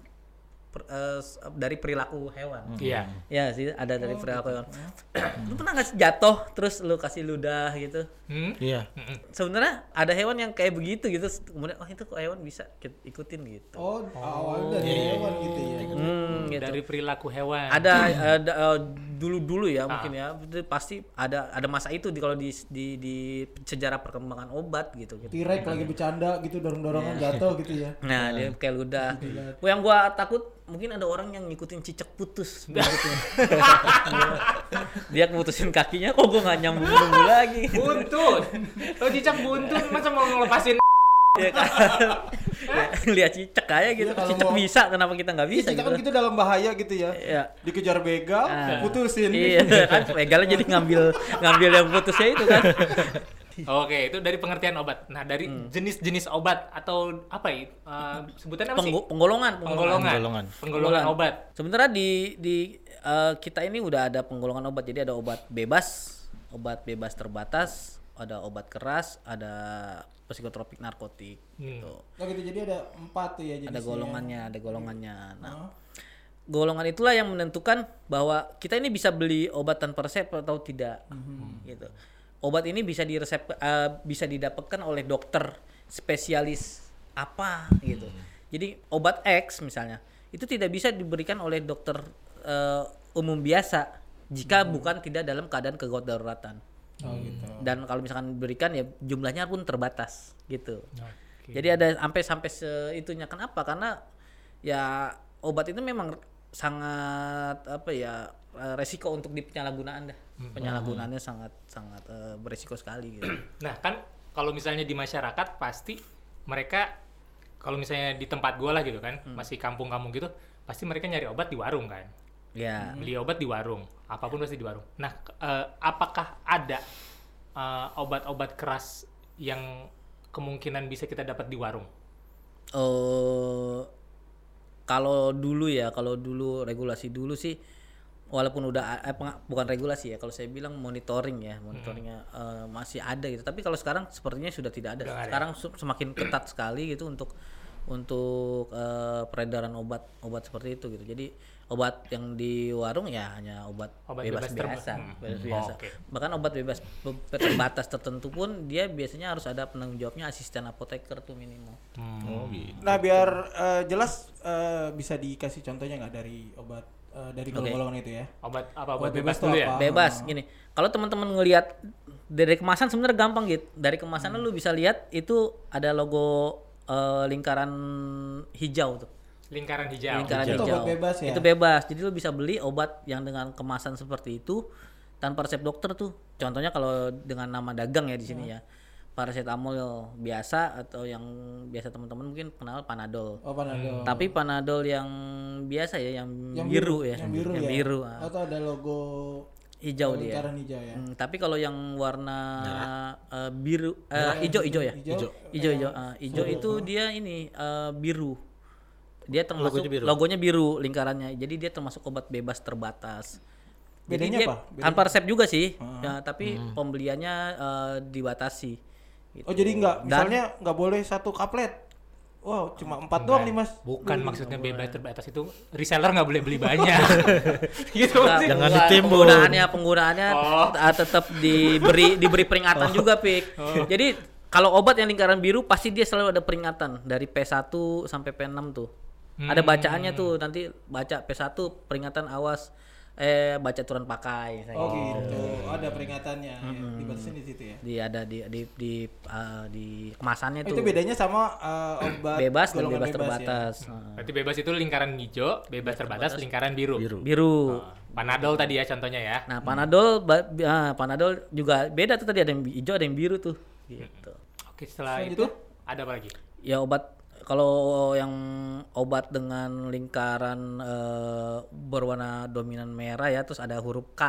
per- 0.73 0.89
eh, 0.89 1.21
s- 1.21 1.37
dari 1.53 1.77
perilaku 1.77 2.33
hewan. 2.33 2.65
Iya. 2.77 3.05
Ya 3.29 3.53
sih 3.53 3.69
ada 3.69 3.95
dari 3.95 4.17
perilaku 4.17 4.49
hewan. 4.49 4.67
lu 5.47 5.55
pernah 5.55 5.73
nggak 5.75 5.93
jatuh 5.93 6.37
terus 6.51 6.81
lu 6.81 6.97
kasih 6.97 7.23
ludah 7.23 7.77
gitu? 7.77 8.09
Hmm? 8.27 8.57
Iya. 8.57 8.89
Sebenarnya 9.29 9.85
ada 9.93 10.13
hewan 10.13 10.37
yang 10.39 10.51
kayak 10.51 10.73
begitu 10.73 11.07
gitu. 11.07 11.29
Kemudian 11.47 11.77
oh 11.77 11.85
itu 11.87 12.03
kok 12.03 12.17
hewan 12.17 12.41
bisa 12.41 12.65
kita 12.79 12.97
ikutin 13.05 13.41
gitu. 13.45 13.77
Oh, 13.77 14.01
awalnya 14.15 14.81
dari 14.81 14.93
hewan 15.13 15.33
gitu 15.43 15.61
ya. 15.61 15.79
Hmm, 15.93 16.37
gitu. 16.49 16.63
Dari 16.65 16.81
perilaku 16.81 17.27
hewan. 17.29 17.69
Ada 17.69 17.93
ada 18.41 18.53
eh, 18.55 18.79
dulu-dulu 19.23 19.71
ya 19.71 19.87
mungkin 19.87 20.11
ya 20.13 20.35
pasti 20.65 20.99
ada 21.15 21.47
ada 21.49 21.65
masa 21.65 21.89
itu 21.89 22.11
di 22.11 22.19
kalau 22.19 22.35
di 22.35 22.51
di 22.67 22.99
di 22.99 23.17
sejarah 23.63 24.03
perkembangan 24.03 24.51
obat 24.51 24.91
gitu 24.95 25.15
gitu. 25.17 25.31
Tirek 25.31 25.63
lagi 25.63 25.85
bercanda 25.85 26.43
gitu 26.43 26.59
dorong-dorongan 26.59 27.15
Iya. 27.15 27.39
jatuh 27.39 27.53
gitu 27.63 27.73
ya. 27.79 27.91
Nah, 28.03 28.35
dia 28.35 28.51
kayak 28.53 28.75
ludah. 28.75 29.11
Gua 29.57 29.69
yang 29.69 29.81
gua 29.81 30.11
takut 30.11 30.43
mungkin 30.67 30.91
ada 30.91 31.05
orang 31.05 31.31
yang 31.31 31.45
ngikutin 31.47 31.79
cicak 31.81 32.11
putus 32.13 32.65
berikutnya. 32.71 33.17
dia 35.09 35.25
keputusin 35.27 35.71
kakinya 35.71 36.11
kok 36.11 36.27
gua 36.27 36.41
nggak 36.43 36.59
nyambung 36.61 36.89
nyambung 36.89 37.27
lagi. 37.27 37.63
buntut. 37.71 38.43
Lo 39.01 39.07
cicak 39.07 39.37
buntut 39.39 39.85
masa 39.89 40.09
mau 40.09 40.27
ngelepasin 40.27 40.77
ya 41.33 41.49
kan 41.49 41.69
lihat 43.15 43.31
cicak 43.31 43.67
aja 43.67 43.91
gitu 43.93 44.07
Iya, 44.07 44.15
kalau 44.15 44.29
cicak 44.29 44.47
mau- 44.47 44.57
bisa 44.57 44.81
kenapa 44.87 45.13
kita 45.15 45.31
nggak 45.33 45.51
bisa 45.51 45.69
Kita 45.69 45.75
gitu 45.75 45.83
kan 45.85 45.99
gitu 45.99 46.11
dalam 46.11 46.33
bahaya 46.33 46.71
gitu 46.73 46.95
ya. 46.95 47.11
Iya. 47.13 47.43
Dikejar 47.61 47.99
begal, 47.99 48.45
Ah. 48.45 48.81
putusin. 48.81 49.31
iya 49.31 49.61
kan 49.93 50.03
begalnya 50.09 50.49
jadi 50.51 50.65
ngambil 50.67 51.03
ngambil 51.39 51.71
yang 51.73 51.89
putusnya 51.91 52.29
itu 52.31 52.45
kan 52.45 52.63
Oke, 53.53 54.09
itu 54.09 54.17
dari 54.19 54.41
pengertian 54.41 54.73
obat. 54.75 55.05
Nah, 55.07 55.23
dari 55.23 55.45
Hmm. 55.45 55.69
jenis-jenis 55.69 56.25
obat 56.27 56.73
atau 56.73 57.21
apa 57.29 57.53
ya? 57.53 57.69
eh, 57.69 58.19
sebutannya 58.35 58.73
apa 58.73 58.81
sih? 58.81 58.89
Penggo- 58.89 59.07
penggolongan 59.07 59.53
Penggolongan. 59.61 60.09
Penggolongan. 60.09 60.45
Penggolongan 60.57 61.05
obat. 61.07 61.35
sebenarnya 61.53 61.91
di 61.91 62.09
di 62.39 62.57
eh, 62.99 63.33
kita 63.37 63.61
ini 63.61 63.77
udah 63.79 64.09
ada 64.09 64.21
penggolongan 64.23 64.65
obat 64.65 64.83
jadi 64.83 65.05
ada 65.05 65.13
obat 65.13 65.45
bebas 65.49 66.17
obat 66.49 66.81
bebas 66.83 67.13
terbatas 67.13 67.71
ada 68.15 68.41
obat 68.41 68.69
keras 68.69 69.21
ada 69.23 69.53
psikotropik 70.33 70.81
narkotik 70.81 71.39
gitu. 71.57 71.93
Oh 72.01 72.25
gitu. 72.27 72.41
Jadi 72.43 72.59
ada 72.69 72.91
empat 72.97 73.41
tuh 73.41 73.45
ya 73.47 73.57
jenisnya. 73.61 73.79
ada 73.79 73.81
golongannya 73.81 74.41
ada 74.51 74.59
golongannya. 74.59 75.15
Nah 75.41 75.53
Oh. 75.53 75.71
golongan 76.43 76.91
itulah 76.91 77.15
yang 77.15 77.31
menentukan 77.31 77.87
bahwa 78.11 78.59
kita 78.59 78.75
ini 78.75 78.91
bisa 78.91 79.15
beli 79.15 79.47
obat 79.53 79.79
tanpa 79.79 80.03
resep 80.03 80.27
atau 80.27 80.59
tidak 80.59 81.07
gitu. 81.63 81.87
Obat 82.43 82.67
ini 82.67 82.83
bisa 82.83 83.07
diresep 83.07 83.55
eh, 83.55 83.89
bisa 84.03 84.27
didapatkan 84.27 84.83
oleh 84.83 85.07
dokter 85.07 85.55
spesialis 85.87 86.83
apa 87.15 87.71
gitu. 87.85 88.11
Jadi 88.51 88.75
obat 88.91 89.23
X 89.23 89.63
misalnya 89.63 90.03
itu 90.35 90.49
tidak 90.49 90.73
bisa 90.75 90.91
diberikan 90.91 91.39
oleh 91.39 91.63
dokter 91.63 92.03
eh, 92.43 92.85
umum 93.15 93.39
biasa 93.39 94.01
jika 94.33 94.65
bukan 94.65 95.05
tidak 95.05 95.29
dalam 95.29 95.47
keadaan 95.47 95.77
kegawat 95.77 96.09
daruratan 96.09 96.57
Oh 97.03 97.15
gitu. 97.19 97.45
dan 97.63 97.83
kalau 97.85 98.01
misalkan 98.01 98.35
diberikan 98.35 98.71
ya 98.73 98.87
jumlahnya 99.01 99.47
pun 99.47 99.63
terbatas 99.63 100.35
gitu. 100.47 100.83
Jadi 101.43 101.69
ada 101.69 101.99
sampai 101.99 102.23
sampai 102.23 102.49
seitunya 102.49 103.27
kenapa? 103.27 103.67
Karena 103.67 103.99
ya 104.63 105.11
obat 105.43 105.67
itu 105.67 105.83
memang 105.83 106.15
sangat 106.53 107.59
apa 107.67 107.91
ya 107.91 108.31
eh, 108.55 108.75
resiko 108.79 109.11
untuk 109.11 109.35
dipenyalahgunaan 109.35 110.03
dah. 110.13 110.19
Penyalahgunaannya 110.55 111.19
sangat 111.19 111.53
sangat 111.67 112.03
eh, 112.07 112.35
beresiko 112.39 112.79
sekali 112.79 113.19
gitu. 113.19 113.27
Nah, 113.67 113.75
kan 113.83 113.99
kalau 114.31 114.55
misalnya 114.55 114.87
di 114.87 114.95
masyarakat 114.95 115.59
pasti 115.59 115.99
mereka 116.47 116.95
kalau 117.59 117.79
misalnya 117.79 118.19
di 118.19 118.27
tempat 118.27 118.59
gua 118.59 118.75
lah 118.75 118.83
gitu 118.83 118.99
kan, 118.99 119.23
Hmm. 119.23 119.39
masih 119.39 119.55
kampung-kampung 119.55 120.11
gitu, 120.11 120.27
pasti 120.67 120.83
mereka 120.83 121.07
nyari 121.07 121.31
obat 121.31 121.47
di 121.47 121.55
warung 121.55 121.87
kan. 121.87 122.07
Ya 122.53 122.93
Beli 122.95 123.17
obat 123.17 123.37
di 123.37 123.47
warung, 123.47 123.81
apa 124.07 124.25
pun 124.29 124.41
pasti 124.41 124.57
di 124.57 124.65
warung. 124.65 124.85
Nah, 124.97 125.13
eh, 125.41 125.67
apakah 125.81 126.41
ada 126.45 126.79
eh, 127.53 127.87
obat-obat 127.97 128.57
keras 128.57 129.05
yang 129.37 129.89
kemungkinan 130.29 130.89
bisa 130.89 131.05
kita 131.05 131.23
dapat 131.23 131.49
di 131.49 131.57
warung? 131.57 131.85
eh 132.73 133.81
kalau 134.83 135.31
dulu 135.31 135.69
ya 135.69 135.93
kalau 135.93 136.17
dulu 136.17 136.65
regulasi 136.65 137.13
dulu 137.13 137.37
sih 137.37 137.55
walaupun 138.33 138.73
udah 138.73 139.05
eh, 139.05 139.13
bukan 139.45 139.67
regulasi 139.69 140.15
ya 140.15 140.17
kalau 140.17 140.33
saya 140.33 140.49
bilang 140.49 140.81
monitoring 140.81 141.39
ya 141.45 141.61
monitoringnya 141.61 142.25
eh, 142.33 142.65
masih 142.73 143.05
ada 143.05 143.29
gitu 143.29 143.45
tapi 143.45 143.61
kalau 143.61 143.77
sekarang 143.77 144.09
sepertinya 144.09 144.49
sudah 144.49 144.73
tidak 144.73 144.97
ada 144.97 145.05
Udah 145.05 145.17
ada. 145.21 145.25
sekarang 145.29 145.51
su- 145.53 145.77
semakin 145.77 146.17
ketat 146.17 146.49
sekali 146.49 146.89
gitu 146.97 147.05
untuk 147.07 147.37
untuk 147.85 148.71
eh, 148.71 149.23
peredaran 149.27 149.75
obat 149.75 150.07
obat 150.21 150.43
seperti 150.43 150.77
itu 150.77 150.87
gitu 150.89 151.05
jadi 151.05 151.27
obat 151.67 152.05
yang 152.13 152.37
di 152.37 152.69
warung 152.69 153.09
ya 153.09 153.33
hanya 153.33 153.65
obat, 153.65 153.89
Obat 154.05 154.23
bebas, 154.23 154.45
bebas 154.45 154.77
biasa 154.77 154.93
hmm. 154.93 155.13
bebas 155.19 155.33
Hmm. 155.33 155.49
biasa 155.49 155.73
Oh, 155.73 155.79
oke. 155.79 155.89
bahkan 156.11 156.31
obat 156.33 156.53
bebas 156.53 156.79
be- 157.03 157.41
terbatas 157.41 157.87
tertentu 157.89 158.29
pun 158.29 158.69
dia 158.69 158.87
biasanya 158.87 159.33
harus 159.33 159.49
ada 159.49 159.65
penanggung 159.65 159.97
jawabnya 159.97 160.29
asisten 160.29 160.63
apoteker 160.65 161.19
tuh 161.19 161.33
minimal 161.33 161.73
Oh 161.97 162.45
gitu. 162.49 162.77
Nah, 162.79 162.97
biar 162.97 163.29
eh, 163.51 163.83
jelas 163.87 164.29
eh, 164.43 164.93
bisa 164.93 165.17
dikasih 165.17 165.61
contohnya 165.63 165.97
nggak 165.97 166.13
dari 166.13 166.53
obat 166.55 166.85
eh, 167.11 167.31
dari 167.33 167.51
Oke. 167.51 167.65
golongan 167.67 167.97
itu 167.97 168.11
ya? 168.15 168.25
Obat 168.43 168.69
apa 168.75 168.91
Obat 168.93 169.09
obat 169.09 169.13
bebas 169.17 169.37
bebas, 169.37 169.37
tuh 169.41 169.51
ya? 169.57 169.67
apa? 169.67 169.77
bebas 169.81 170.15
gini 170.23 170.43
kalau 170.73 170.89
teman-teman 170.89 171.29
ngelihat 171.33 171.67
dari 172.29 172.57
kemasan 172.57 172.89
sebenarnya 172.89 173.17
gampang 173.19 173.45
gitu 173.45 173.65
dari 173.75 173.97
kemasan 173.97 174.37
lu 174.37 174.53
bisa 174.53 174.69
lihat 174.71 175.09
itu 175.09 175.57
ada 175.69 175.93
logo 175.93 176.61
eh, 176.93 177.25
lingkaran 177.27 177.73
hijau 178.53 178.91
tuh 178.99 179.11
Lingkaran 179.49 179.89
hijau. 179.89 180.17
lingkaran 180.19 180.45
Itu 180.47 180.53
hijau 180.59 180.77
obat 180.79 180.89
bebas 180.91 181.17
ya? 181.19 181.29
itu 181.29 181.41
bebas 181.43 181.81
jadi 181.85 182.01
lu 182.01 182.11
bisa 182.11 182.29
beli 182.31 182.57
obat 182.59 183.01
yang 183.05 183.21
dengan 183.21 183.51
kemasan 183.51 183.95
seperti 183.95 184.39
itu 184.39 184.65
tanpa 185.19 185.45
resep 185.45 185.61
dokter 185.61 185.93
tuh 185.93 186.11
contohnya 186.35 186.69
kalau 186.69 186.93
dengan 187.11 187.49
nama 187.51 187.71
dagang 187.73 188.07
ya 188.07 188.17
di 188.17 188.25
sini 188.25 188.45
ya 188.49 188.61
paracetamol 189.13 189.77
biasa 190.17 190.61
atau 190.79 191.05
yang 191.05 191.21
biasa 191.69 191.93
teman-teman 191.93 192.33
mungkin 192.33 192.49
kenal 192.51 192.81
panadol 192.83 193.37
Oh 193.41 193.53
panadol. 193.53 194.01
tapi 194.03 194.27
panadol 194.27 194.81
yang 194.83 195.05
biasa 195.63 196.01
ya 196.01 196.17
yang, 196.17 196.33
Yang 196.55 196.69
biru, 196.71 196.97
ya 197.05 197.17
Yang 197.19 197.31
biru 197.31 197.51
ya. 197.53 197.69
biru 197.69 197.99
ah. 198.03 198.19
Atau 198.19 198.41
ada 198.43 198.57
logo 198.57 198.99
hijau 199.83 200.15
dia 200.15 200.39
lingkaran 200.39 200.55
hijau 200.57 200.81
ya. 200.81 200.95
Hmm, 200.95 201.13
tapi 201.13 201.37
kalau 201.37 201.59
yang 201.59 201.75
warna 201.95 202.39
eh, 203.27 203.51
biru 203.53 203.99
eh, 204.07 204.35
hijau 204.41 204.63
hijau 204.63 204.79
ya 204.81 204.95
Hijau. 204.95 205.29
hijau 205.51 205.71
hijau 205.75 205.91
ah, 205.91 206.15
hijau 206.17 206.45
itu 206.47 206.71
dia 206.81 207.11
ini 207.11 207.51
eh, 207.51 207.91
biru 207.93 208.39
dia 209.25 209.43
termasuk 209.43 209.79
Logonya 209.79 209.91
biru. 209.91 210.05
logonya 210.05 210.37
biru 210.37 210.69
lingkarannya 210.79 211.35
jadi 211.35 211.55
dia 211.57 211.71
termasuk 211.71 212.03
obat 212.03 212.27
bebas 212.29 212.59
terbatas 212.59 213.43
Jadi 214.03 214.19
Bedanya 214.29 214.35
dia 214.37 214.49
apa? 214.49 214.57
Bedanya? 214.65 214.83
tanpa 214.85 215.01
resep 215.07 215.25
juga 215.25 215.45
sih 215.47 215.67
ya, 216.01 216.19
tapi 216.21 216.47
pembeliannya 216.73 217.35
eh, 217.55 217.97
dibatasi 218.05 218.73
gitu. 219.33 219.47
Oh, 219.47 219.55
jadi 219.55 219.71
nggak 219.73 219.97
Dan- 220.01 220.07
misalnya 220.07 220.43
nggak 220.59 220.77
boleh 220.77 221.01
satu 221.03 221.31
kaplet. 221.31 221.71
Wow, 222.43 222.75
cuma 222.75 222.99
empat 222.99 223.23
doang 223.23 223.47
nih, 223.47 223.55
Mas. 223.55 223.71
Bukan 223.87 224.19
maksudnya 224.19 224.59
bebas 224.59 224.91
terbatas 224.91 225.23
itu 225.31 225.47
reseller 225.71 226.11
nggak 226.11 226.27
boleh 226.27 226.43
beli 226.43 226.59
banyak. 226.59 226.99
gitu 227.95 228.19
sih. 228.19 228.51
Jangan 228.51 228.71
ditimbun. 228.83 229.31
Penggunaannya 229.31 229.65
penggunaannya 229.71 230.29
Oh. 230.35 230.69
tetap 230.75 231.31
diberi 231.39 232.19
diberi 232.19 232.43
peringatan 232.43 232.91
juga, 232.99 233.15
Pik. 233.15 233.45
Jadi 233.87 234.19
kalau 234.51 234.75
obat 234.75 234.99
yang 234.99 235.07
lingkaran 235.07 235.39
biru 235.39 235.63
pasti 235.63 235.95
dia 235.95 236.03
selalu 236.03 236.35
ada 236.35 236.43
peringatan 236.43 237.07
dari 237.07 237.31
P1 237.31 237.71
sampai 238.11 238.35
P6 238.35 238.59
tuh. 238.75 238.91
Ada 239.39 239.63
bacaannya 239.63 240.11
tuh 240.13 240.35
nanti 240.37 240.67
baca 240.87 241.23
P1 241.23 241.55
peringatan 241.87 242.27
awas 242.27 242.75
eh 243.13 243.61
baca 243.61 243.77
aturan 243.77 244.03
pakai 244.03 244.65
kayak 244.65 244.73
Oh 244.75 244.89
gitu. 244.89 245.05
gitu. 245.21 245.41
Oh, 245.63 245.77
ada 245.77 245.89
peringatannya 245.93 246.49
ya. 246.49 246.59
Dibatasin 246.97 247.33
di 247.33 247.43
situ 247.45 247.63
ya. 247.63 247.77
Di 247.79 247.95
ada 247.97 248.21
di 248.25 248.41
di 248.49 248.61
di 248.73 248.93
uh, 249.29 249.69
di 249.69 249.87
kemasannya 250.17 250.65
Oh, 250.65 250.73
tuh 250.73 250.77
itu 250.77 250.83
bedanya 250.83 251.13
sama 251.13 251.53
uh, 251.57 252.01
obat 252.01 252.41
bebas 252.41 252.69
dan 252.71 252.77
golongan 252.81 252.97
bebas 252.97 253.07
ya? 253.07 253.15
terbatas. 253.15 253.75
Heeh. 253.85 254.13
Berarti 254.17 254.33
bebas 254.33 254.55
itu 254.57 254.71
lingkaran 254.73 255.11
hijau, 255.15 255.51
bebas 255.69 255.95
terbatas 255.95 256.31
lingkaran 256.35 256.73
biru. 256.73 256.97
Biru. 256.97 257.19
Biru. 257.21 257.57
Panadol 258.13 258.57
tadi 258.57 258.77
ya 258.77 258.85
contohnya 258.85 259.21
ya. 259.21 259.37
Nah, 259.47 259.61
Panadol 259.61 260.21
ba- 260.21 260.49
ah, 260.63 260.93
Panadol 260.93 261.49
juga 261.49 261.89
beda 261.89 262.17
tuh 262.17 262.27
tadi 262.27 262.41
ada 262.41 262.51
yang 262.51 262.65
hijau 262.65 262.93
ada 262.93 263.05
yang 263.05 263.15
biru 263.15 263.37
tuh. 263.37 263.57
Gitu. 263.89 264.33
Oke, 264.69 264.85
setelah 264.85 265.21
Selanjutnya? 265.21 265.37
itu 265.37 265.47
ada 265.85 266.01
apa 266.01 266.13
lagi? 266.17 266.31
Ya 266.61 266.77
obat 266.79 267.13
kalau 267.43 267.73
yang 268.15 268.33
obat 268.95 269.31
dengan 269.31 269.89
lingkaran 269.89 270.61
eh, 270.79 271.59
berwarna 271.71 272.47
dominan 272.47 272.91
merah 272.91 273.29
ya 273.29 273.43
terus 273.43 273.59
ada 273.59 273.79
huruf 273.79 274.15
K 274.15 274.23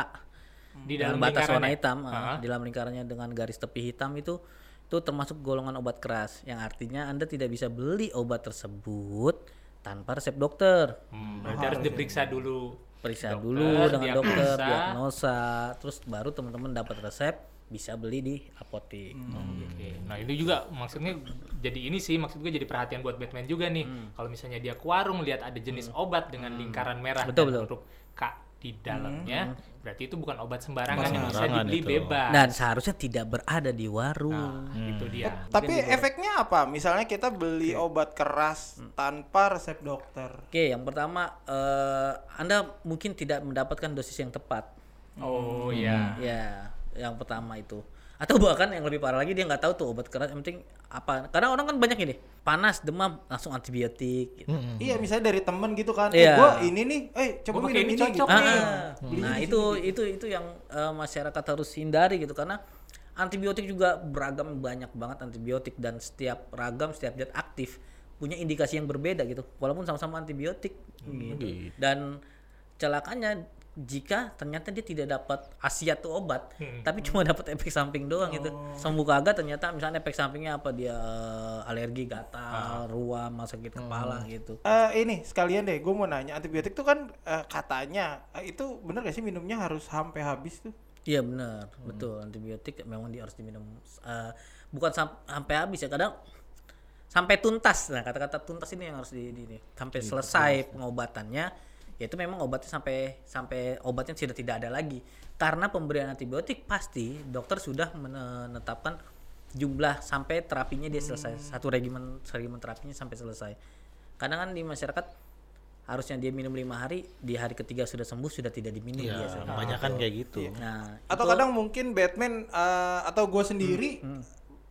Di 0.74 0.98
dalam 0.98 1.22
batas 1.22 1.46
warna 1.46 1.70
hitam 1.70 2.02
Ah. 2.02 2.36
di 2.36 2.50
dalam 2.50 2.66
lingkarannya 2.66 3.06
dengan 3.06 3.30
garis 3.30 3.56
tepi 3.56 3.94
hitam 3.94 4.10
itu 4.18 4.42
itu 4.84 4.96
termasuk 5.00 5.40
golongan 5.40 5.78
obat 5.78 5.98
keras 5.98 6.42
yang 6.44 6.58
artinya 6.60 7.06
Anda 7.06 7.24
tidak 7.24 7.48
bisa 7.48 7.70
beli 7.70 8.10
obat 8.12 8.44
tersebut 8.44 9.48
tanpa 9.80 10.16
resep 10.16 10.34
dokter. 10.34 10.96
Hmm, 11.08 11.40
berarti 11.40 11.64
harus 11.64 11.80
diperiksa 11.80 12.24
dulu. 12.24 12.74
Periksa 13.04 13.36
Dokter, 13.36 13.44
dulu 13.44 13.68
dengan 13.92 14.08
dokter, 14.16 14.56
diagnosa. 14.56 14.64
diagnosa, 14.64 15.38
terus 15.76 15.96
baru 16.08 16.32
teman-teman 16.32 16.72
dapat 16.72 16.96
resep 17.04 17.36
bisa 17.68 17.96
beli 17.96 18.20
di 18.20 18.36
apotek. 18.60 19.16
Oke. 19.16 19.98
Nah 20.04 20.16
itu 20.20 20.44
juga 20.44 20.68
maksudnya 20.68 21.16
jadi 21.58 21.88
ini 21.88 21.96
sih 21.96 22.20
maksud 22.20 22.44
gue 22.44 22.52
jadi 22.52 22.68
perhatian 22.68 23.00
buat 23.00 23.16
Batman 23.16 23.48
juga 23.48 23.72
nih. 23.72 24.14
Kalau 24.14 24.28
misalnya 24.28 24.60
dia 24.60 24.74
ke 24.76 24.84
warung 24.84 25.24
lihat 25.24 25.40
ada 25.42 25.56
jenis 25.56 25.88
obat 25.96 26.28
dengan 26.28 26.54
lingkaran 26.54 27.00
merah 27.00 27.24
Betul, 27.24 27.50
dan 27.50 27.64
betul. 27.64 27.64
huruf 27.66 27.82
K 28.14 28.22
di 28.64 28.72
dalamnya, 28.80 29.52
berarti 29.84 30.08
itu 30.08 30.16
bukan 30.16 30.40
obat 30.40 30.64
sembarangan 30.64 31.12
yang 31.12 31.28
bisa 31.28 31.44
dibeli 31.44 31.84
itu. 31.84 31.88
bebas. 32.00 32.32
Dan 32.32 32.48
seharusnya 32.48 32.96
tidak 32.96 33.24
berada 33.36 33.68
di 33.68 33.84
warung. 33.84 34.72
Nah, 34.72 34.88
itu 34.88 35.04
dia. 35.12 35.44
Tapi 35.52 35.84
efeknya 35.84 36.40
apa? 36.40 36.64
Misalnya 36.64 37.04
kita 37.04 37.28
beli 37.28 37.76
obat 37.76 38.16
keras 38.16 38.80
tanpa 38.96 39.52
resep 39.52 39.84
dokter. 39.84 40.32
Oke, 40.48 40.72
yang 40.72 40.80
pertama 40.80 41.44
eh, 41.44 42.40
Anda 42.40 42.72
mungkin 42.88 43.12
tidak 43.12 43.44
mendapatkan 43.44 43.92
dosis 43.92 44.16
yang 44.16 44.32
tepat. 44.32 44.72
Oh 45.20 45.68
iya. 45.68 46.16
Ya, 46.16 46.72
yang 46.96 47.14
pertama 47.18 47.58
itu. 47.58 47.82
Atau 48.14 48.38
bahkan 48.38 48.70
yang 48.70 48.86
lebih 48.86 49.02
parah 49.02 49.20
lagi 49.20 49.34
dia 49.34 49.42
nggak 49.42 49.58
tahu 49.58 49.72
tuh 49.74 49.86
obat 49.90 50.06
keras 50.06 50.30
yang 50.30 50.40
penting 50.40 50.62
apa. 50.86 51.26
Karena 51.28 51.50
orang 51.50 51.66
kan 51.66 51.76
banyak 51.82 51.98
ini, 51.98 52.14
panas, 52.46 52.78
demam, 52.80 53.18
langsung 53.26 53.50
antibiotik 53.50 54.38
gitu. 54.38 54.54
Iya, 54.78 55.02
misalnya 55.02 55.34
dari 55.34 55.42
temen 55.42 55.74
gitu 55.74 55.90
kan. 55.90 56.14
Iya. 56.14 56.34
Eh, 56.34 56.38
gua 56.38 56.50
ini 56.62 56.80
nih, 56.86 57.00
eh 57.10 57.28
coba 57.42 57.56
Gua 57.58 57.68
minum 57.74 57.82
ini 57.82 57.92
ini, 57.98 58.00
cocok 58.00 58.28
gitu. 58.30 58.38
nih. 58.46 58.58
Ah, 58.62 58.90
nah 59.18 59.36
itu 59.42 59.60
itu 59.82 60.02
itu 60.06 60.26
yang 60.30 60.46
eh, 60.70 60.92
masyarakat 60.94 61.44
harus 61.44 61.68
hindari 61.74 62.22
gitu 62.22 62.32
karena 62.38 62.62
antibiotik 63.14 63.66
juga 63.66 63.98
beragam 63.98 64.58
banyak 64.58 64.90
banget 64.94 65.18
antibiotik 65.22 65.74
dan 65.78 66.02
setiap 66.02 66.50
ragam 66.50 66.90
setiap 66.90 67.14
zat 67.14 67.30
aktif 67.34 67.78
punya 68.18 68.38
indikasi 68.38 68.78
yang 68.78 68.86
berbeda 68.90 69.26
gitu 69.26 69.42
walaupun 69.58 69.86
sama-sama 69.86 70.18
antibiotik 70.22 70.74
gitu. 71.06 71.70
dan 71.78 72.18
celakanya 72.78 73.46
jika 73.74 74.30
ternyata 74.38 74.70
dia 74.70 74.80
tidak 74.80 75.10
dapat 75.10 75.50
asiat 75.58 75.98
tuh 75.98 76.14
obat 76.14 76.46
tapi 76.86 77.02
cuma 77.02 77.26
dapat 77.26 77.50
efek 77.50 77.68
samping 77.68 78.06
doang 78.06 78.30
gitu. 78.30 78.46
Sembuh 78.74 79.02
kagak 79.02 79.34
ternyata 79.34 79.74
misalnya 79.74 79.98
efek 79.98 80.14
sampingnya 80.14 80.56
apa? 80.56 80.70
Dia 80.70 80.94
eh, 80.94 81.60
alergi 81.66 82.06
gatal 82.06 82.86
ruam 82.86 83.34
sakit 83.34 83.74
kepala 83.74 84.22
gitu. 84.30 84.62
Eh, 84.62 85.02
ini 85.02 85.20
sekalian 85.20 85.66
deh, 85.66 85.82
gue 85.82 85.90
mau 85.90 86.06
nanya 86.06 86.38
antibiotik 86.38 86.70
tuh 86.70 86.86
kan 86.86 87.10
eh, 87.26 87.42
katanya 87.46 88.22
eh, 88.30 88.54
itu 88.54 88.78
bener 88.78 89.02
gak 89.02 89.10
sih 89.10 89.26
minumnya 89.26 89.58
harus 89.58 89.82
sampai 89.84 90.22
habis 90.22 90.62
tuh? 90.62 90.70
Iya 91.02 91.20
benar, 91.20 91.66
betul 91.84 92.16
antibiotik 92.16 92.80
memang 92.86 93.10
dia 93.10 93.26
harus 93.26 93.34
diminum 93.34 93.66
eh, 94.06 94.30
bukan 94.70 94.90
sam- 94.94 95.18
sampai 95.26 95.54
habis 95.58 95.82
ya 95.82 95.90
kadang 95.90 96.14
sampai 97.10 97.38
tuntas. 97.38 97.90
Nah 97.90 98.02
kata-kata 98.02 98.38
tuntas 98.38 98.70
ini 98.70 98.86
yang 98.86 99.02
harus 99.02 99.10
di, 99.10 99.30
di- 99.30 99.46
di- 99.50 99.62
sampai 99.74 99.98
selesai 99.98 100.52
pengobatannya. 100.70 101.73
Yaitu 101.96 102.14
memang 102.14 102.42
obatnya 102.42 102.66
sampai 102.68 103.22
sampai 103.22 103.78
obatnya 103.82 104.14
sudah 104.14 104.34
tidak 104.34 104.62
ada 104.62 104.68
lagi. 104.68 104.98
Karena 105.34 105.66
pemberian 105.66 106.08
antibiotik 106.08 106.62
pasti 106.64 107.18
dokter 107.20 107.58
sudah 107.58 107.90
menetapkan 107.94 108.98
jumlah 109.54 110.02
sampai 110.02 110.42
terapinya 110.42 110.90
dia 110.90 110.98
selesai 110.98 111.38
satu 111.54 111.70
regimen 111.70 112.18
regimen 112.26 112.58
terapinya 112.58 112.90
sampai 112.90 113.14
selesai. 113.14 113.52
Kadang 114.14 114.42
kan 114.42 114.50
di 114.50 114.62
masyarakat 114.62 115.06
harusnya 115.84 116.16
dia 116.16 116.32
minum 116.32 116.50
lima 116.50 116.80
hari 116.80 117.04
di 117.20 117.36
hari 117.36 117.52
ketiga 117.52 117.84
sudah 117.84 118.02
sembuh 118.02 118.30
sudah 118.32 118.48
tidak 118.48 118.72
diminum 118.72 119.04
Ya, 119.04 119.20
biasanya. 119.20 119.52
banyak 119.52 119.78
kan 119.78 119.92
kayak 119.94 120.12
gitu. 120.16 120.48
Nah, 120.56 120.96
Atau 121.06 121.22
itu- 121.22 121.30
kadang 121.36 121.50
mungkin 121.52 121.92
Batman 121.92 122.48
eh, 122.48 123.00
atau 123.04 123.28
gue 123.28 123.44
sendiri 123.44 123.90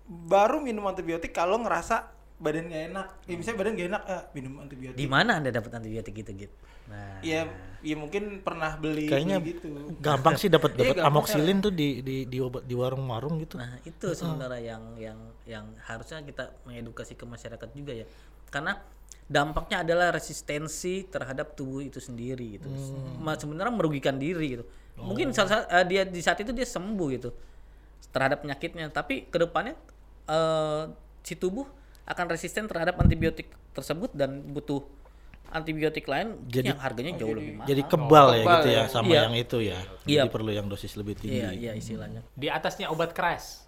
baru 0.04 0.58
minum 0.60 0.84
antibiotik 0.84 1.32
kalau 1.32 1.62
ngerasa 1.62 2.10
badan 2.44 2.68
gak 2.68 2.84
enak. 2.92 3.08
Ya 3.24 3.36
misalnya 3.40 3.58
badan 3.64 3.72
gak 3.74 3.88
enak, 3.88 4.04
eh, 4.06 4.24
minum 4.36 4.54
antibiotik. 4.60 5.00
Di 5.00 5.08
mana 5.08 5.32
Anda 5.40 5.50
dapat 5.50 5.72
antibiotik 5.74 6.14
gitu 6.14 6.32
gitu? 6.36 6.56
Nah, 6.92 7.24
Iya, 7.24 7.48
ya 7.80 7.96
mungkin 7.96 8.44
pernah 8.44 8.76
beli, 8.76 9.08
Kayaknya 9.08 9.40
beli 9.40 9.56
gitu. 9.56 9.68
gampang 10.04 10.36
sih 10.36 10.52
dapat 10.52 10.76
dapat 10.80 10.96
Iya, 11.00 11.08
gampang 11.08 11.24
amoxilin 11.24 11.58
tuh 11.64 11.72
di 11.72 12.04
di 12.04 12.28
di 12.28 12.38
obat 12.44 12.68
di 12.68 12.76
warung-warung 12.76 13.40
gitu. 13.40 13.56
nah 13.56 13.80
itu 13.88 14.12
sebenarnya 14.12 14.60
yang 14.60 14.84
yang 15.00 15.20
yang 15.48 15.66
harusnya 15.88 16.20
kita 16.22 16.52
mengedukasi 16.68 17.16
ke 17.16 17.24
masyarakat 17.24 17.70
juga 17.72 17.96
ya. 17.96 18.06
Karena 18.52 18.76
dampaknya 19.24 19.88
adalah 19.88 20.12
resistensi 20.12 21.08
terhadap 21.08 21.56
tubuh 21.56 21.80
itu 21.80 22.04
sendiri 22.04 22.60
gitu. 22.60 22.68
Ma- 23.24 23.40
Sebenarnya 23.40 23.72
merugikan 23.72 24.20
diri 24.20 24.60
gitu. 24.60 24.68
Mungkin 25.00 25.32
saat, 25.32 25.48
saat- 25.50 25.68
eh, 25.72 25.86
dia 25.88 26.04
di 26.04 26.20
saat 26.20 26.38
itu 26.44 26.52
dia 26.52 26.68
sembuh 26.68 27.08
gitu 27.16 27.32
terhadap 28.14 28.44
penyakitnya, 28.44 28.92
tapi 28.92 29.26
ke 29.32 29.38
depannya 29.40 29.74
eh, 30.28 30.84
si 31.24 31.34
tubuh 31.34 31.66
akan 32.04 32.26
resisten 32.28 32.66
terhadap 32.66 32.96
antibiotik 32.98 33.48
tersebut 33.72 34.12
dan 34.12 34.44
butuh 34.46 34.84
antibiotik 35.50 36.04
lain 36.04 36.36
Jadi- 36.46 36.68
yang 36.68 36.80
harganya 36.80 37.14
jauh 37.16 37.32
lebih 37.32 37.54
mahal. 37.56 37.68
Jadi 37.70 37.82
kebal 37.86 38.28
ya 38.28 38.42
kebal 38.42 38.54
gitu 38.58 38.68
ya. 38.68 38.76
ya 38.76 38.84
sama 38.88 39.08
Iya. 39.08 39.22
yang 39.22 39.34
itu 39.36 39.58
ya. 39.60 39.80
Iya. 40.04 40.22
Jadi 40.22 40.30
perlu 40.30 40.52
yang 40.52 40.68
dosis 40.68 40.94
lebih 40.94 41.14
tinggi. 41.16 41.40
Iya, 41.40 41.50
iya 41.54 41.72
istilahnya. 41.74 42.22
Di 42.34 42.48
atasnya 42.48 42.90
obat 42.90 43.12
keras. 43.12 43.62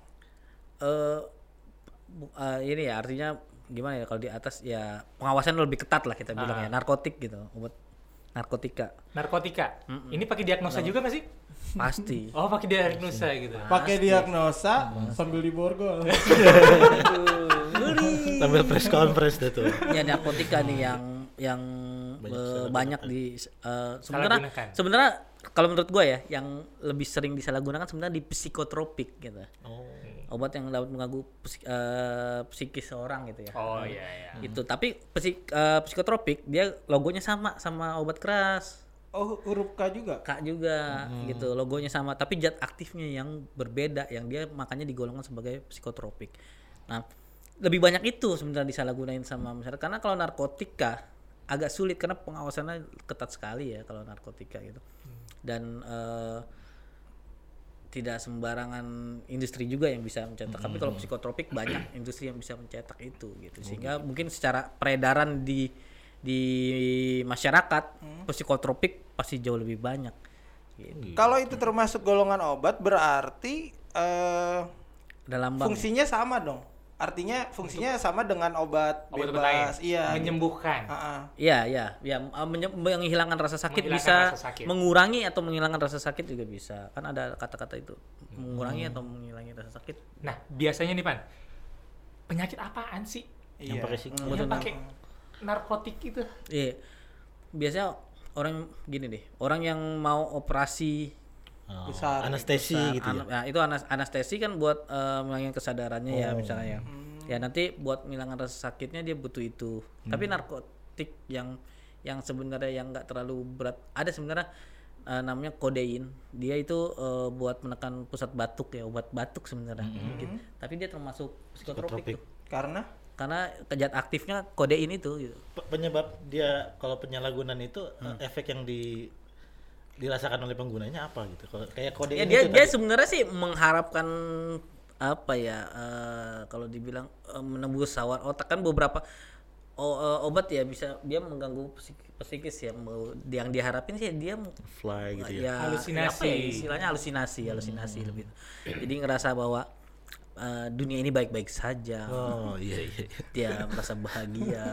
eh 0.76 1.20
bu- 2.10 2.34
eh, 2.36 2.60
ini 2.66 2.84
ya 2.84 3.00
artinya 3.00 3.40
gimana 3.66 3.96
ya 3.96 4.06
kalau 4.06 4.20
di 4.20 4.28
atas 4.28 4.60
ya 4.60 4.84
pengawasan 5.16 5.56
lebih 5.56 5.80
ketat 5.80 6.04
lah 6.04 6.14
kita 6.14 6.36
bilang 6.36 6.60
ya 6.60 6.70
narkotik 6.70 7.16
gitu 7.18 7.48
obat 7.52 7.72
narkotika 8.32 8.92
Narkotika. 9.14 9.80
Ini 10.12 10.20
pakai 10.26 10.44
diagnosa 10.44 10.84
juga 10.84 11.00
nggak 11.00 11.14
sih? 11.14 11.24
pasti 11.76 12.28
Oh, 12.36 12.46
pakai 12.46 12.68
diagnosa 12.68 13.32
gitu. 13.34 13.56
Pakai 13.66 13.96
diagnosa 13.98 14.92
sambil 15.12 15.40
diborgol. 15.40 16.04
Sambil 18.36 18.62
press 18.64 18.88
conference 18.88 19.38
tuh. 19.40 19.66
ya 19.90 20.02
narkotika 20.02 20.60
nih 20.62 20.78
yang 20.82 21.02
yang 21.36 21.62
eh, 22.22 22.68
banyak 22.68 23.02
di 23.04 23.36
eh, 23.36 23.94
sebenarnya 24.00 24.40
sebenarnya 24.72 25.10
kalau 25.52 25.68
menurut 25.70 25.90
gue 25.90 26.04
ya 26.04 26.20
yang 26.32 26.46
lebih 26.82 27.06
sering 27.06 27.34
disalahgunakan 27.34 27.86
sebenarnya 27.86 28.14
di 28.14 28.24
psikotropik 28.24 29.20
gitu 29.20 29.44
obat 30.26 30.58
yang 30.58 30.74
dapat 30.74 30.90
mengganggu 30.90 31.22
psik- 31.40 31.66
eh, 31.66 32.42
psikis 32.50 32.86
seorang 32.88 33.30
gitu 33.30 33.46
ya 33.46 33.54
Oh 33.54 33.86
iya 33.86 34.02
iya. 34.02 34.30
itu 34.42 34.64
tapi 34.64 34.98
psik, 34.98 35.48
eh, 35.48 35.80
psikotropik 35.84 36.42
dia 36.46 36.74
logonya 36.88 37.22
sama 37.22 37.56
sama 37.58 38.00
obat 38.00 38.18
keras 38.18 38.82
Oh, 39.12 39.40
huruf 39.48 39.80
K 39.80 39.96
juga. 39.96 40.20
Kak 40.20 40.44
juga 40.44 41.08
gitu 41.24 41.56
logonya 41.56 41.88
sama 41.88 42.20
tapi 42.20 42.36
zat 42.36 42.60
aktifnya 42.60 43.08
yang 43.08 43.48
berbeda 43.56 44.12
yang 44.12 44.28
dia 44.28 44.44
makanya 44.46 44.84
digolongkan 44.84 45.24
sebagai 45.24 45.64
psikotropik. 45.68 46.36
Nah, 46.86 47.00
lebih 47.56 47.80
banyak 47.80 48.04
itu 48.04 48.36
sebenarnya 48.36 48.68
disalahgunain 48.68 49.24
sama 49.24 49.56
masyarakat 49.56 49.80
karena 49.80 49.98
kalau 50.04 50.16
narkotika 50.20 51.08
agak 51.46 51.70
sulit 51.72 51.96
karena 51.96 52.18
pengawasannya 52.18 53.06
ketat 53.06 53.30
sekali 53.32 53.78
ya 53.78 53.86
kalau 53.88 54.04
narkotika 54.04 54.60
gitu. 54.60 54.82
Dan 55.40 55.80
eh, 55.86 56.40
tidak 57.96 58.20
sembarangan 58.20 58.86
industri 59.32 59.72
juga 59.72 59.88
yang 59.88 60.04
bisa 60.04 60.28
mencetak. 60.28 60.60
Tapi 60.60 60.76
kalau 60.76 61.00
psikotropik 61.00 61.48
banyak 61.56 61.96
industri 61.96 62.28
yang 62.28 62.36
bisa 62.36 62.60
mencetak 62.60 63.00
itu 63.00 63.32
gitu. 63.40 63.64
Sehingga 63.64 64.04
mungkin 64.04 64.28
secara 64.28 64.68
peredaran 64.68 65.48
di 65.48 65.72
di 66.20 66.42
masyarakat 67.24 68.04
psikotropik 68.28 69.16
pasti 69.16 69.40
jauh 69.40 69.56
lebih 69.56 69.80
banyak. 69.80 70.16
Gitu. 70.76 71.16
Kalau 71.16 71.40
itu 71.40 71.56
termasuk 71.56 72.04
golongan 72.04 72.44
obat 72.44 72.84
berarti 72.84 73.72
eh 73.96 74.62
Ada 75.26 75.38
lambang. 75.40 75.72
fungsinya 75.72 76.04
sama 76.04 76.44
dong. 76.44 76.75
Artinya 76.96 77.52
fungsinya 77.52 78.00
sama 78.00 78.24
dengan 78.24 78.56
obat, 78.56 79.12
Obat 79.12 79.28
obat 79.28 79.28
bebas. 79.30 79.44
lain. 79.44 79.66
Iya. 79.84 80.06
Menyembuhkan. 80.16 80.82
Heeh. 80.88 81.20
Iya, 81.36 81.58
iya, 81.68 81.86
ya 82.00 82.18
menye- 82.42 82.72
menghilangkan 82.72 83.36
rasa 83.36 83.60
sakit 83.60 83.84
Menghilangkan 83.84 84.00
bisa, 84.00 84.32
rasa 84.32 84.40
sakit. 84.48 84.64
mengurangi 84.64 85.28
atau 85.28 85.44
menghilangkan 85.44 85.82
rasa 85.82 86.00
sakit 86.00 86.24
juga 86.24 86.48
bisa. 86.48 86.88
Kan 86.96 87.04
ada 87.04 87.36
kata-kata 87.36 87.76
itu, 87.76 88.00
mengurangi 88.32 88.88
atau 88.88 89.04
menghilangi 89.04 89.52
rasa 89.52 89.76
sakit. 89.76 90.24
Nah, 90.24 90.40
biasanya 90.48 90.96
nih, 90.96 91.04
Pan. 91.04 91.20
Penyakit 92.26 92.58
apaan 92.58 93.04
sih 93.04 93.28
Iya. 93.56 93.80
Yang 93.80 93.84
pakai 93.84 94.00
sik- 94.00 94.16
yang 94.16 94.50
pakai 94.50 94.74
narkotik 95.42 95.96
itu? 96.02 96.24
Iya. 96.48 96.80
Biasanya 97.52 97.88
orang 98.34 98.56
gini 98.84 99.08
deh 99.08 99.24
orang 99.38 99.64
yang 99.64 99.80
mau 99.98 100.28
operasi 100.34 101.16
Oh, 101.66 101.90
Besar, 101.90 102.22
anestesi 102.24 102.74
Nah, 102.74 102.94
gitu 102.94 103.10
ya. 103.10 103.24
nah, 103.24 103.42
itu 103.44 103.58
anas- 103.58 103.88
anestesi 103.88 104.38
kan 104.38 104.54
buat 104.56 104.86
eh, 104.86 105.20
menghilangkan 105.20 105.56
kesadarannya 105.56 106.14
ya 106.16 106.30
Oh. 106.30 106.38
misalnya 106.38 106.68
ya. 106.68 106.80
Hmm. 106.80 107.18
Ya 107.26 107.38
nanti 107.38 107.74
buat 107.74 108.06
menghilangkan 108.06 108.38
rasa 108.40 108.70
sakitnya 108.70 109.02
dia 109.02 109.14
butuh 109.14 109.42
itu. 109.42 109.82
Hmm. 110.04 110.12
Tapi 110.12 110.24
narkotik 110.26 111.10
yang 111.28 111.58
yang 112.02 112.22
sebenarnya 112.22 112.70
yang 112.72 112.92
nggak 112.92 113.06
terlalu 113.06 113.42
berat 113.52 113.82
ada 113.92 114.08
sebenarnya 114.08 114.46
eh, 115.04 115.22
namanya 115.22 115.54
kodein. 115.54 116.06
Dia 116.32 116.54
itu 116.56 116.78
eh, 116.92 117.30
buat 117.32 117.58
menekan 117.60 118.06
pusat 118.06 118.30
batuk 118.32 118.70
ya, 118.72 118.84
obat 118.84 119.10
batuk 119.10 119.46
sebenarnya. 119.46 119.90
Gitu. 120.16 120.38
Tapi 120.56 120.74
dia 120.76 120.86
termasuk 120.88 121.34
psikotropik 121.52 121.58
Hmm. 121.58 121.98
Psikotropik. 122.00 122.16
tuh. 122.16 122.22
Karena 122.48 122.82
Karena 123.16 123.40
kejat 123.66 123.90
aktifnya 123.92 124.44
kodein 124.52 124.92
itu 124.92 125.18
gitu. 125.18 125.38
Pe- 125.52 125.66
penyebab 125.68 126.20
dia 126.26 126.76
kalau 126.76 127.00
penyalahgunaan 127.00 127.58
itu 127.60 127.80
eh, 127.98 128.22
efek 128.22 128.52
yang 128.52 128.62
di 128.62 129.08
dirasakan 129.96 130.40
oleh 130.42 130.54
penggunanya 130.54 131.08
apa 131.08 131.24
gitu? 131.28 131.48
Kalau 131.48 131.66
kayak 131.70 131.92
kode 131.92 132.14
Ya 132.14 132.24
ini 132.24 132.32
dia 132.32 132.42
tuh 132.44 132.52
dia 132.52 132.64
tadi. 132.64 132.72
sebenarnya 132.72 133.08
sih 133.08 133.22
mengharapkan 133.24 134.08
apa 134.96 135.34
ya 135.36 135.60
eh, 135.68 136.40
kalau 136.48 136.66
dibilang 136.66 137.08
eh, 137.28 137.40
menembus 137.42 137.92
sawar 137.92 138.20
otak 138.22 138.48
kan 138.48 138.60
beberapa 138.60 139.04
o- 139.76 140.00
eh, 140.00 140.20
obat 140.24 140.48
ya 140.48 140.64
bisa 140.64 141.00
dia 141.02 141.20
mengganggu 141.20 141.72
psik- 141.76 142.04
psikis 142.18 142.58
ya 142.62 142.72
mau 142.72 143.12
yang 143.26 143.52
diharapin 143.52 143.96
sih 143.96 144.08
dia 144.10 144.40
fly 144.80 145.20
gitu 145.20 145.32
ya? 145.36 145.52
ya 145.52 145.56
Halusinasi. 145.68 146.24
ya, 146.24 146.36
istilahnya 146.48 146.88
halusinasi 146.88 147.42
halusinasi 147.48 148.00
lebih. 148.04 148.24
Jadi 148.64 148.94
ngerasa 149.00 149.32
bahwa 149.32 149.68
eh, 150.36 150.68
dunia 150.72 150.96
ini 150.98 151.12
baik-baik 151.12 151.48
saja. 151.48 152.08
Oh 152.08 152.56
iya 152.56 152.84
iya. 152.84 153.04
Dia 153.32 153.50
merasa 153.68 153.96
bahagia. 153.96 154.64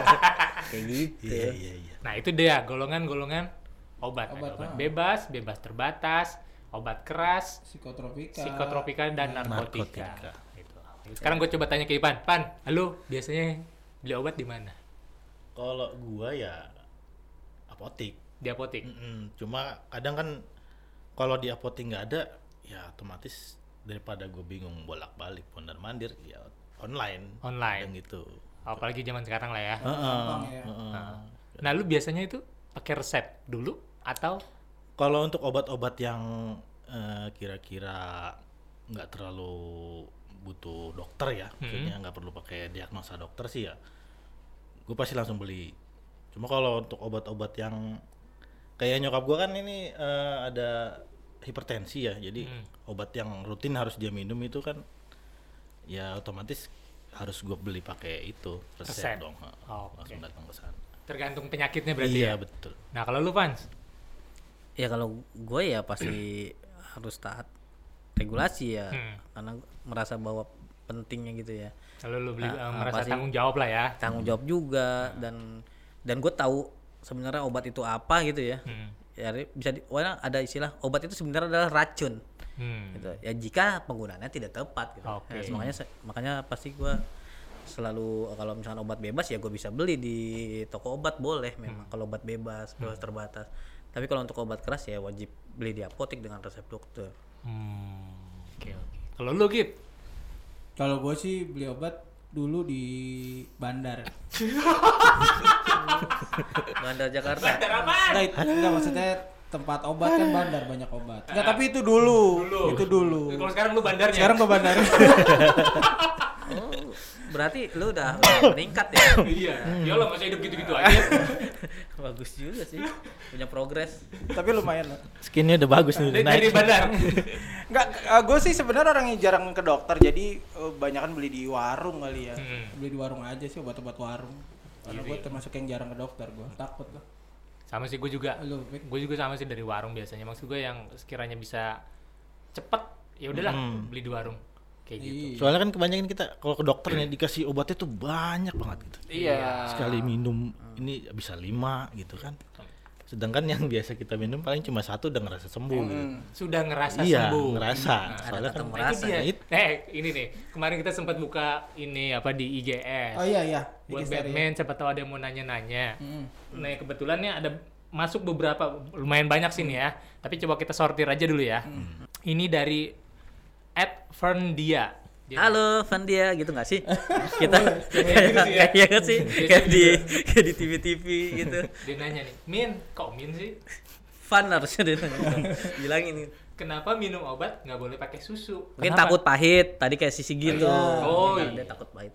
Kayak 0.72 0.84
gitu. 0.88 1.28
Iya 1.28 1.48
iya 1.52 1.72
iya. 1.76 1.94
Nah, 2.00 2.12
itu 2.16 2.32
dia 2.32 2.64
golongan-golongan 2.64 3.59
obat. 4.00 4.32
Ada 4.32 4.36
Obat, 4.36 4.50
obat 4.56 4.70
ah. 4.72 4.76
bebas, 4.76 5.20
bebas 5.28 5.56
terbatas, 5.60 6.28
obat 6.72 7.04
keras, 7.04 7.60
Psikotropika. 7.64 8.40
psikotropika 8.40 9.02
dan 9.12 9.36
narkotika. 9.36 10.16
Narkotika. 10.16 10.32
Gitu. 10.56 10.76
Sekarang 11.16 11.36
gue 11.40 11.48
coba 11.48 11.64
tanya 11.66 11.84
ke 11.84 11.96
Ipan. 11.96 12.22
Pan, 12.24 12.42
halo, 12.64 13.00
biasanya 13.06 13.60
beli 14.00 14.14
obat 14.16 14.36
di 14.36 14.46
mana? 14.48 14.72
kalau 15.50 15.92
gua 16.00 16.32
ya 16.32 16.72
apotik 17.68 18.16
Di 18.40 18.48
apotek. 18.48 18.80
Mm-mm. 18.88 19.36
cuma 19.36 19.76
kadang 19.92 20.14
kan 20.16 20.28
kalau 21.12 21.36
di 21.36 21.52
apotik 21.52 21.84
nggak 21.84 22.04
ada 22.08 22.32
ya 22.64 22.88
otomatis 22.88 23.60
daripada 23.84 24.24
gue 24.24 24.40
bingung 24.40 24.88
bolak-balik 24.88 25.44
mondar 25.52 25.76
mandir 25.76 26.16
ya 26.24 26.40
online 26.80 27.36
Online. 27.44 27.84
Kadang 27.84 27.92
gitu 28.00 28.20
Apalagi 28.64 29.00
zaman 29.04 29.24
sekarang 29.24 29.52
lah 29.52 29.60
ya. 29.60 29.76
Gampang 29.80 30.42
ya. 30.48 30.62
Heeh. 30.64 31.12
Nah, 31.60 31.70
lu 31.76 31.84
biasanya 31.84 32.24
itu 32.24 32.40
pakai 32.72 32.92
resep 32.96 33.24
dulu 33.44 33.72
atau 34.02 34.40
Kalau 34.94 35.24
untuk 35.24 35.40
obat-obat 35.40 35.96
yang 35.96 36.20
eh, 36.84 37.32
kira-kira 37.32 38.28
nggak 38.92 39.08
terlalu 39.08 40.04
butuh 40.40 40.92
dokter 40.92 41.28
ya, 41.36 41.48
maksudnya 41.56 41.96
nggak 42.00 42.12
perlu 42.12 42.30
pakai 42.30 42.68
diagnosa 42.68 43.16
dokter 43.16 43.44
sih 43.48 43.62
ya, 43.64 43.74
gue 44.84 44.92
pasti 44.92 45.16
langsung 45.16 45.40
beli. 45.40 45.72
Cuma 46.32 46.46
kalau 46.46 46.84
untuk 46.84 47.00
obat-obat 47.00 47.52
yang 47.56 47.96
kayak 48.76 49.00
nyokap 49.00 49.24
gue 49.24 49.36
kan 49.36 49.50
ini 49.52 49.88
eh, 49.88 50.36
ada 50.48 51.00
hipertensi 51.40 52.04
ya, 52.04 52.20
jadi 52.20 52.44
obat 52.84 53.16
yang 53.16 53.40
rutin 53.44 53.72
harus 53.80 53.96
dia 53.96 54.12
minum 54.12 54.36
itu 54.44 54.60
kan, 54.60 54.76
ya 55.88 56.12
otomatis 56.12 56.68
harus 57.16 57.40
gue 57.40 57.56
beli 57.56 57.80
pakai 57.80 58.20
itu 58.28 58.60
resep, 58.76 59.16
Resep. 59.16 59.16
dong, 59.18 59.34
Oh, 59.64 59.88
langsung 59.96 60.20
oke. 60.20 60.26
datang 60.28 60.44
ke 60.44 60.54
sana. 60.54 60.76
tergantung 61.08 61.48
penyakitnya 61.48 61.96
berarti 61.96 62.20
Iya 62.20 62.28
ya? 62.32 62.36
betul. 62.38 62.72
Nah, 62.92 63.02
kalau 63.02 63.18
lu 63.18 63.32
Pans? 63.32 63.66
Ya 64.74 64.86
kalau 64.86 65.06
gue 65.32 65.62
ya 65.66 65.80
pasti 65.80 66.50
harus 66.92 67.16
taat 67.16 67.46
regulasi 68.14 68.76
ya 68.76 68.88
Hmm. 68.88 69.16
karena 69.32 69.50
merasa 69.82 70.14
bahwa 70.14 70.44
pentingnya 70.84 71.32
gitu 71.36 71.52
ya 71.58 71.70
Kalau 71.98 72.16
lu 72.16 72.32
beli 72.32 72.48
Nah, 72.48 72.68
apa 72.68 72.76
merasa 72.82 73.04
tanggung 73.06 73.30
jawab 73.30 73.54
lah 73.56 73.68
ya. 73.68 73.84
tanggung 73.96 74.24
jawab 74.24 74.42
juga 74.42 74.88
dan 75.16 75.60
dan 76.00 76.16
gue 76.18 76.30
tahu 76.30 76.66
sebenarnya 77.00 77.40
obat 77.40 77.64
itu 77.64 77.80
apa 77.80 78.16
gitu 78.22 78.42
ya 78.42 78.58
Hmm. 78.60 78.88
ya 79.12 79.30
bisa 79.50 79.70
di, 79.70 79.80
ada 79.88 80.38
istilah 80.38 80.70
obat 80.80 81.04
itu 81.04 81.14
sebenarnya 81.14 81.48
adalah 81.48 81.70
racun 81.70 82.18
Hmm. 82.56 82.92
gitu 82.92 83.08
ya 83.20 83.32
jika 83.32 83.64
penggunaannya 83.84 84.28
tidak 84.28 84.52
tepat 84.52 84.92
gitu 84.94 85.06
Oke. 85.06 85.32
Ya, 85.32 85.48
makanya 85.48 85.74
makanya 86.02 86.32
pasti 86.42 86.68
gue 86.70 86.92
selalu 87.64 88.08
kalau 88.34 88.52
misalkan 88.52 88.80
obat 88.80 88.98
bebas 88.98 89.26
ya 89.26 89.38
gue 89.38 89.48
bisa 89.48 89.70
beli 89.70 89.94
di 89.94 90.16
toko 90.66 90.92
obat 90.92 91.16
boleh 91.16 91.54
memang 91.56 91.86
Hmm. 91.86 91.88
kalau 91.88 92.04
obat 92.04 92.20
bebas 92.20 92.74
bebas 92.74 92.98
terbatas 92.98 93.46
tapi 93.90 94.04
kalau 94.04 94.20
untuk 94.20 94.38
obat 94.38 94.60
keras 94.60 94.86
ya 94.86 94.98
wajib 94.98 95.26
beli 95.52 95.72
di 95.72 95.82
apotek 95.82 96.18
dengan 96.18 96.38
resep 96.38 96.64
dokter 96.64 97.10
Hmm. 97.40 98.12
Oke, 98.54 98.70
oke. 98.70 98.96
Kalau 99.16 99.32
lu 99.32 99.48
Git? 99.48 99.72
Kalau 100.74 101.00
gue 101.00 101.14
sih 101.14 101.42
beli 101.42 101.64
obat 101.66 102.04
dulu 102.30 102.62
di 102.62 102.84
bandar. 103.56 104.04
Bandar 106.76 107.08
Jakarta 107.08 107.46
Enggak, 107.48 108.22
it- 108.22 108.36
enggak 108.36 108.70
maksudnya 108.70 109.08
tempat 109.48 109.80
obat 109.82 110.08
kan 110.12 110.28
bandar 110.30 110.62
banyak 110.64 110.90
obat. 110.90 111.22
Enggak, 111.26 111.44
tapi 111.48 111.62
itu 111.66 111.80
dulu. 111.80 112.44
Itu 112.70 112.84
dulu. 112.84 113.32
Kalau 113.34 113.50
sekarang 113.50 113.72
lu 113.72 113.80
bandarnya. 113.80 114.14
Sekarang 114.14 114.36
ke 114.36 114.46
bandar. 114.46 114.74
oh 116.56 116.90
berarti 117.34 117.70
lu 117.78 117.90
udah, 117.94 118.18
meningkat 118.50 118.88
ya 118.90 119.06
iya. 119.22 119.56
Ya 119.86 119.92
lo 119.94 120.10
masih 120.10 120.34
hidup 120.34 120.40
gitu-gitu 120.42 120.72
aja. 120.74 120.90
bagus 122.00 122.32
juga 122.32 122.64
sih 122.64 122.80
punya 123.28 123.44
progres 123.44 124.02
tapi 124.32 124.50
lumayan 124.50 124.90
lah. 124.90 125.00
Skinnya 125.20 125.60
udah 125.60 125.70
bagus 125.70 126.00
nih, 126.00 126.10
Dari, 126.10 126.48
naik. 126.48 126.50
bandar. 126.50 126.82
Enggak, 127.68 127.86
gue 128.28 128.38
sih 128.40 128.52
sebenarnya 128.56 128.90
orang 128.96 129.06
yang 129.14 129.18
jarang 129.20 129.44
ke 129.52 129.62
dokter, 129.62 129.96
jadi 130.00 130.26
eh, 130.40 130.72
banyak 130.74 131.00
kan 131.06 131.12
beli 131.12 131.28
di 131.28 131.42
warung 131.46 132.00
kali 132.00 132.32
ya. 132.32 132.36
Hmm. 132.40 132.72
beli 132.80 132.88
di 132.90 132.98
warung 132.98 133.22
aja 133.22 133.44
sih 133.44 133.60
obat-obat 133.60 133.94
warung. 134.00 134.34
Karena 134.80 135.04
gue 135.04 135.16
termasuk 135.20 135.52
yang 135.54 135.76
jarang 135.76 135.92
ke 135.92 135.98
dokter 136.00 136.26
gue. 136.32 136.48
Takut 136.56 136.88
lah. 136.90 137.04
Sama 137.68 137.86
sih 137.86 138.00
gue 138.00 138.10
juga. 138.10 138.40
Gue 138.88 138.98
juga 138.98 139.14
sama 139.14 139.36
sih 139.36 139.44
dari 139.46 139.62
warung 139.62 139.92
biasanya. 139.92 140.24
Maksud 140.26 140.48
gue 140.48 140.64
yang 140.64 140.88
sekiranya 140.96 141.36
bisa 141.36 141.78
cepet, 142.50 142.82
ya 143.22 143.30
udahlah 143.30 143.54
Hmm. 143.54 143.86
beli 143.86 144.02
di 144.02 144.10
warung. 144.10 144.34
Kayak 144.90 145.00
gitu. 145.00 145.14
Iya. 145.14 145.36
Soalnya 145.38 145.58
kan 145.62 145.70
kebanyakan 145.70 146.06
kita 146.10 146.24
kalau 146.42 146.54
ke 146.58 146.64
dokter 146.66 146.90
nih 146.92 147.06
dikasih 147.08 147.46
obatnya 147.46 147.76
tuh 147.78 147.86
banyak 147.86 148.54
banget 148.58 148.78
gitu. 148.82 148.98
Iya. 149.06 149.70
Sekali 149.70 150.02
minum 150.02 150.50
ini 150.76 151.06
bisa 151.14 151.38
lima 151.38 151.86
gitu 151.94 152.18
kan. 152.18 152.34
Sedangkan 153.06 153.42
yang 153.42 153.66
biasa 153.66 153.94
kita 153.94 154.14
minum 154.14 154.38
paling 154.38 154.62
cuma 154.62 154.82
satu 154.82 155.10
udah 155.10 155.18
ngerasa 155.18 155.46
sembuh 155.46 155.82
gitu. 155.82 156.04
Sudah 156.30 156.62
ngerasa 156.62 157.02
Iya, 157.02 157.26
sembuh. 157.26 157.48
ngerasa. 157.54 157.94
Ada 158.06 158.22
Soalnya 158.26 158.50
kan 158.50 158.62
Nah, 158.66 158.90
itu 158.90 159.02
dia. 159.02 159.18
ya. 159.18 159.34
Eh, 159.50 159.70
ini 159.94 160.08
nih. 160.10 160.26
Kemarin 160.50 160.76
kita 160.78 160.90
sempat 160.90 161.16
buka 161.18 161.46
ini 161.74 162.10
apa 162.10 162.30
di 162.30 162.46
IGS. 162.58 163.14
Oh 163.14 163.26
iya 163.26 163.42
iya. 163.42 163.62
buat 163.86 164.02
Dikit 164.02 164.10
story. 164.10 164.30
Batman 164.30 164.50
siapa 164.54 164.72
tahu 164.74 164.88
ada 164.90 164.98
yang 165.02 165.10
mau 165.10 165.18
nanya-nanya. 165.18 165.86
Mm. 165.98 166.24
Nah 166.54 166.70
kebetulan 166.78 167.18
nih 167.18 167.30
ada 167.34 167.50
masuk 167.90 168.22
beberapa 168.22 168.62
lumayan 168.94 169.26
banyak 169.26 169.50
sini 169.50 169.74
ya. 169.74 169.90
Tapi 170.18 170.38
coba 170.38 170.54
kita 170.54 170.70
sortir 170.70 171.06
aja 171.06 171.26
dulu 171.26 171.42
ya. 171.42 171.66
Ini 172.22 172.46
dari 172.46 172.94
Ed 173.74 173.92
Ferndia. 174.10 174.96
Dia- 175.24 175.46
Halo 175.46 175.86
Vandia 175.86 176.34
gitu 176.34 176.50
nggak 176.50 176.66
sih? 176.66 176.82
Kita 177.40 177.56
gitu 177.62 177.80
sih 177.86 178.02
ya. 178.50 178.66
kayak 178.66 178.88
nggak 178.90 179.04
sih? 179.06 179.18
Biasanya 179.22 179.46
Kayak 179.46 179.64
di 179.64 179.78
gitu. 179.78 179.96
kayak 180.26 180.42
di 180.42 180.52
TV-TV 180.52 181.04
gitu. 181.38 181.58
Dia 181.86 181.94
nanya 181.96 182.20
nih, 182.26 182.34
Min, 182.44 182.70
kok 182.92 183.14
Min 183.14 183.30
sih? 183.30 183.54
Fun 184.20 184.50
harusnya 184.50 184.82
dia 184.82 184.96
nanya. 184.98 185.54
bilang 185.78 186.02
ini. 186.02 186.22
Kenapa 186.58 186.92
minum 186.92 187.22
obat 187.24 187.62
nggak 187.62 187.78
boleh 187.78 187.96
pakai 187.96 188.18
susu? 188.18 188.74
Mungkin 188.74 188.90
Kenapa? 188.90 189.06
takut 189.06 189.20
pahit. 189.22 189.78
Tadi 189.78 189.94
kayak 189.96 190.12
sisi 190.12 190.34
gitu. 190.34 190.66
Oh, 190.66 191.38
Nah, 191.38 191.46
iya. 191.46 191.62
Dia 191.62 191.66
takut 191.66 191.88
pahit. 191.88 192.12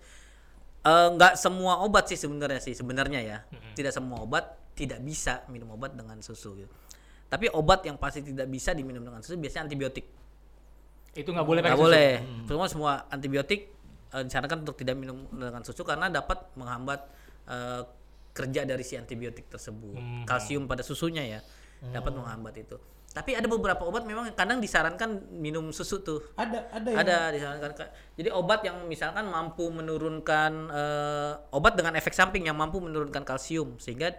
Eh, 0.86 1.08
nggak 1.10 1.34
semua 1.34 1.82
obat 1.82 2.06
sih 2.06 2.14
sebenarnya 2.14 2.60
sih 2.60 2.70
sebenarnya 2.70 3.20
ya. 3.20 3.38
Tidak 3.72 3.90
semua 3.90 4.22
obat 4.22 4.44
tidak 4.76 5.00
bisa 5.00 5.40
minum 5.48 5.72
obat 5.72 5.96
dengan 5.96 6.20
susu 6.20 6.52
gitu. 6.54 6.70
Tapi 7.26 7.50
obat 7.50 7.82
yang 7.82 7.96
pasti 7.96 8.22
tidak 8.22 8.46
bisa 8.46 8.70
diminum 8.70 9.02
dengan 9.02 9.18
susu 9.18 9.34
biasanya 9.34 9.66
antibiotik. 9.66 10.04
Itu 11.16 11.32
nggak 11.32 11.48
boleh 11.48 11.60
nggak 11.64 11.80
boleh. 11.80 12.10
Semua 12.44 12.66
semua 12.68 12.92
antibiotik 13.08 13.72
eh, 14.12 14.22
disarankan 14.22 14.62
untuk 14.62 14.76
tidak 14.76 14.94
minum 15.00 15.24
dengan 15.32 15.64
susu 15.64 15.82
karena 15.82 16.12
dapat 16.12 16.52
menghambat 16.54 17.00
eh, 17.48 17.82
kerja 18.36 18.68
dari 18.68 18.84
si 18.84 19.00
antibiotik 19.00 19.48
tersebut. 19.48 20.28
Kalsium 20.28 20.68
pada 20.68 20.84
susunya 20.84 21.24
ya 21.24 21.40
dapat 21.90 22.12
menghambat 22.12 22.54
itu. 22.60 22.76
Tapi 23.16 23.32
ada 23.32 23.48
beberapa 23.48 23.80
obat 23.88 24.04
memang 24.04 24.28
kadang 24.36 24.60
disarankan 24.60 25.32
minum 25.32 25.72
susu 25.72 26.04
tuh. 26.04 26.20
Ada 26.36 26.68
ada 26.68 26.88
yang 26.92 27.00
ada 27.00 27.16
disarankan 27.32 27.70
jadi 28.12 28.28
obat 28.36 28.60
yang 28.60 28.84
misalkan 28.84 29.24
mampu 29.32 29.72
menurunkan 29.72 30.52
eh, 30.68 31.32
obat 31.56 31.80
dengan 31.80 31.96
efek 31.96 32.12
samping 32.12 32.44
yang 32.44 32.60
mampu 32.60 32.76
menurunkan 32.76 33.24
kalsium 33.24 33.80
sehingga 33.80 34.12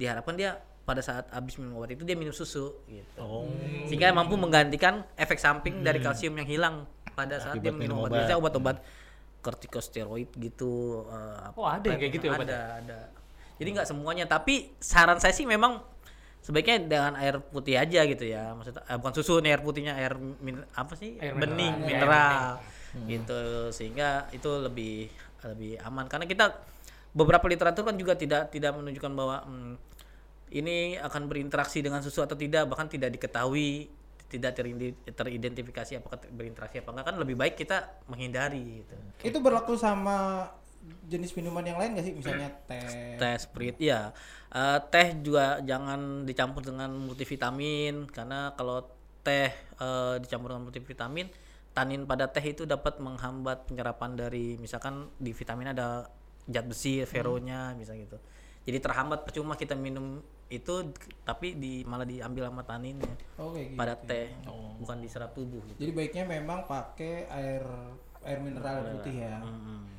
diharapkan 0.00 0.32
dia 0.32 0.56
pada 0.88 1.04
saat 1.04 1.28
habis 1.28 1.60
minum 1.60 1.76
obat 1.76 1.92
itu 1.92 2.00
dia 2.00 2.16
minum 2.16 2.32
susu 2.32 2.72
gitu 2.88 3.20
Oh. 3.20 3.44
sehingga 3.84 4.08
mampu 4.10 4.34
menggantikan 4.34 5.04
efek 5.14 5.36
samping 5.36 5.84
dari 5.84 6.00
kalsium 6.00 6.32
yang 6.34 6.48
hilang 6.48 6.74
pada 7.12 7.36
saat 7.36 7.52
dia 7.54 7.68
Akibat 7.68 7.76
minum 7.76 7.80
minum 7.84 7.96
obat. 8.00 8.08
obat. 8.08 8.18
Biasanya 8.18 8.38
obat-obat 8.40 8.76
kortikosteroid 9.38 10.30
gitu. 10.34 11.04
eh, 11.06 11.52
Oh, 11.54 11.66
ada 11.66 11.84
yang 11.84 11.98
kayak 11.98 12.12
gitu 12.12 12.24
ya 12.24 12.32
Ada, 12.32 12.38
obatnya? 12.38 12.60
ada. 12.80 12.98
Jadi 13.58 13.68
nggak 13.70 13.86
semuanya, 13.86 14.24
tapi 14.24 14.54
saran 14.78 15.18
saya 15.18 15.30
sih 15.30 15.44
memang 15.44 15.82
sebaiknya 16.38 16.76
dengan 16.80 17.12
air 17.16 17.42
putih 17.42 17.74
aja 17.74 18.00
gitu 18.04 18.24
ya. 18.24 18.54
Maksudnya 18.54 18.82
eh, 18.82 18.96
bukan 18.96 19.12
susu 19.12 19.38
nih 19.38 19.50
air 19.50 19.62
putihnya 19.62 19.92
air 19.92 20.14
min- 20.16 20.66
apa 20.72 20.94
sih? 20.94 21.18
Air 21.18 21.34
bening, 21.34 21.74
mineral. 21.76 21.84
mineral. 21.84 23.04
Gitu 23.04 23.40
sehingga 23.70 24.08
itu 24.30 24.48
lebih 24.58 25.10
lebih 25.44 25.78
aman 25.80 26.06
karena 26.06 26.24
kita 26.24 26.50
beberapa 27.10 27.46
literatur 27.46 27.84
kan 27.84 27.94
juga 27.94 28.14
tidak 28.14 28.48
tidak 28.48 28.74
menunjukkan 28.74 29.12
bahwa 29.12 29.36
hmm, 29.44 29.74
ini 30.54 30.96
akan 30.96 31.28
berinteraksi 31.28 31.84
dengan 31.84 32.00
susu 32.00 32.24
atau 32.24 32.36
tidak 32.36 32.68
bahkan 32.68 32.88
tidak 32.88 33.12
diketahui 33.14 33.90
tidak 34.28 34.60
teridentifikasi 35.16 36.04
apakah 36.04 36.20
berinteraksi 36.28 36.84
apa 36.84 36.92
enggak 36.92 37.06
kan 37.08 37.16
lebih 37.16 37.36
baik 37.40 37.56
kita 37.56 38.04
menghindari 38.12 38.84
gitu. 38.84 38.94
Itu 39.24 39.40
berlaku 39.40 39.72
sama 39.72 40.48
jenis 41.08 41.32
minuman 41.32 41.64
yang 41.64 41.80
lain 41.80 41.96
gak 41.96 42.04
sih? 42.04 42.12
Misalnya 42.12 42.52
teh. 42.68 43.16
teh 43.16 43.36
spirit 43.40 43.80
ya 43.80 44.12
Eh, 44.48 44.80
teh 44.88 45.12
juga 45.20 45.60
jangan 45.60 46.24
dicampur 46.24 46.64
dengan 46.64 46.88
multivitamin 46.88 48.08
karena 48.08 48.56
kalau 48.56 48.80
teh 49.20 49.52
eh, 49.52 50.14
dicampur 50.24 50.56
dengan 50.56 50.64
multivitamin 50.72 51.28
tanin 51.76 52.08
pada 52.08 52.32
teh 52.32 52.40
itu 52.40 52.64
dapat 52.64 52.96
menghambat 52.96 53.68
penyerapan 53.68 54.16
dari 54.16 54.56
misalkan 54.56 55.12
di 55.20 55.36
vitamin 55.36 55.76
ada 55.76 56.08
zat 56.48 56.64
besi 56.64 57.04
feronya 57.04 57.76
bisa 57.76 57.92
gitu 57.92 58.16
jadi 58.64 58.80
terhambat 58.80 59.28
percuma 59.28 59.52
kita 59.52 59.76
minum 59.76 60.24
itu 60.48 60.74
tapi 61.22 61.52
di 61.54 61.84
malah 61.84 62.04
diambil 62.04 62.48
sama 62.48 62.62
taninnya 62.62 63.12
Oh, 63.36 63.52
kayak 63.52 63.68
gitu. 63.68 63.76
pada 63.76 63.94
teh 63.94 64.32
bukan 64.78 64.96
diserap 64.98 65.30
tubuh 65.32 65.60
gitu. 65.66 65.78
Jadi 65.78 65.92
baiknya 65.92 66.24
memang 66.24 66.64
pakai 66.64 67.28
air 67.28 67.62
air 68.20 68.38
mineral 68.40 68.82
putih 68.90 69.22
ya. 69.22 69.36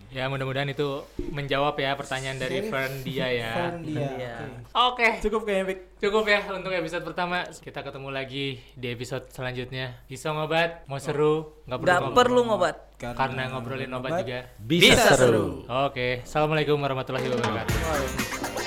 Ya 0.09 0.25
mudah-mudahan 0.25 0.65
itu 0.65 1.05
menjawab 1.21 1.77
ya 1.77 1.93
pertanyaan 1.93 2.41
dari 2.41 2.65
Fern 2.65 3.05
dia 3.05 3.29
ya. 3.29 3.53
Fern 3.61 3.85
dia. 3.85 4.09
Oke. 4.09 4.49
Oke, 4.73 5.07
Cukup 5.21 5.45
kayaknya 5.45 5.65
Pik. 5.69 5.79
cukup 6.01 6.23
ya 6.25 6.41
untuk 6.49 6.73
episode 6.73 7.05
pertama. 7.05 7.45
Kita 7.45 7.85
ketemu 7.85 8.09
lagi 8.09 8.57
di 8.73 8.87
episode 8.89 9.29
selanjutnya. 9.29 10.01
Bisa 10.09 10.33
ngobat, 10.33 10.89
mau 10.89 10.97
seru, 10.97 11.61
nggak 11.63 11.77
perlu 11.77 11.93
ngobat. 11.93 12.15
perlu 12.17 12.41
ngobat 12.43 12.75
Karena 12.97 13.53
ngobrolin 13.53 13.93
obat 13.93 14.25
juga. 14.25 14.39
Bisa, 14.57 15.13
seru. 15.13 15.61
Oke, 15.69 16.25
assalamualaikum 16.25 16.81
warahmatullahi 16.81 17.29
wabarakatuh. 17.29 18.58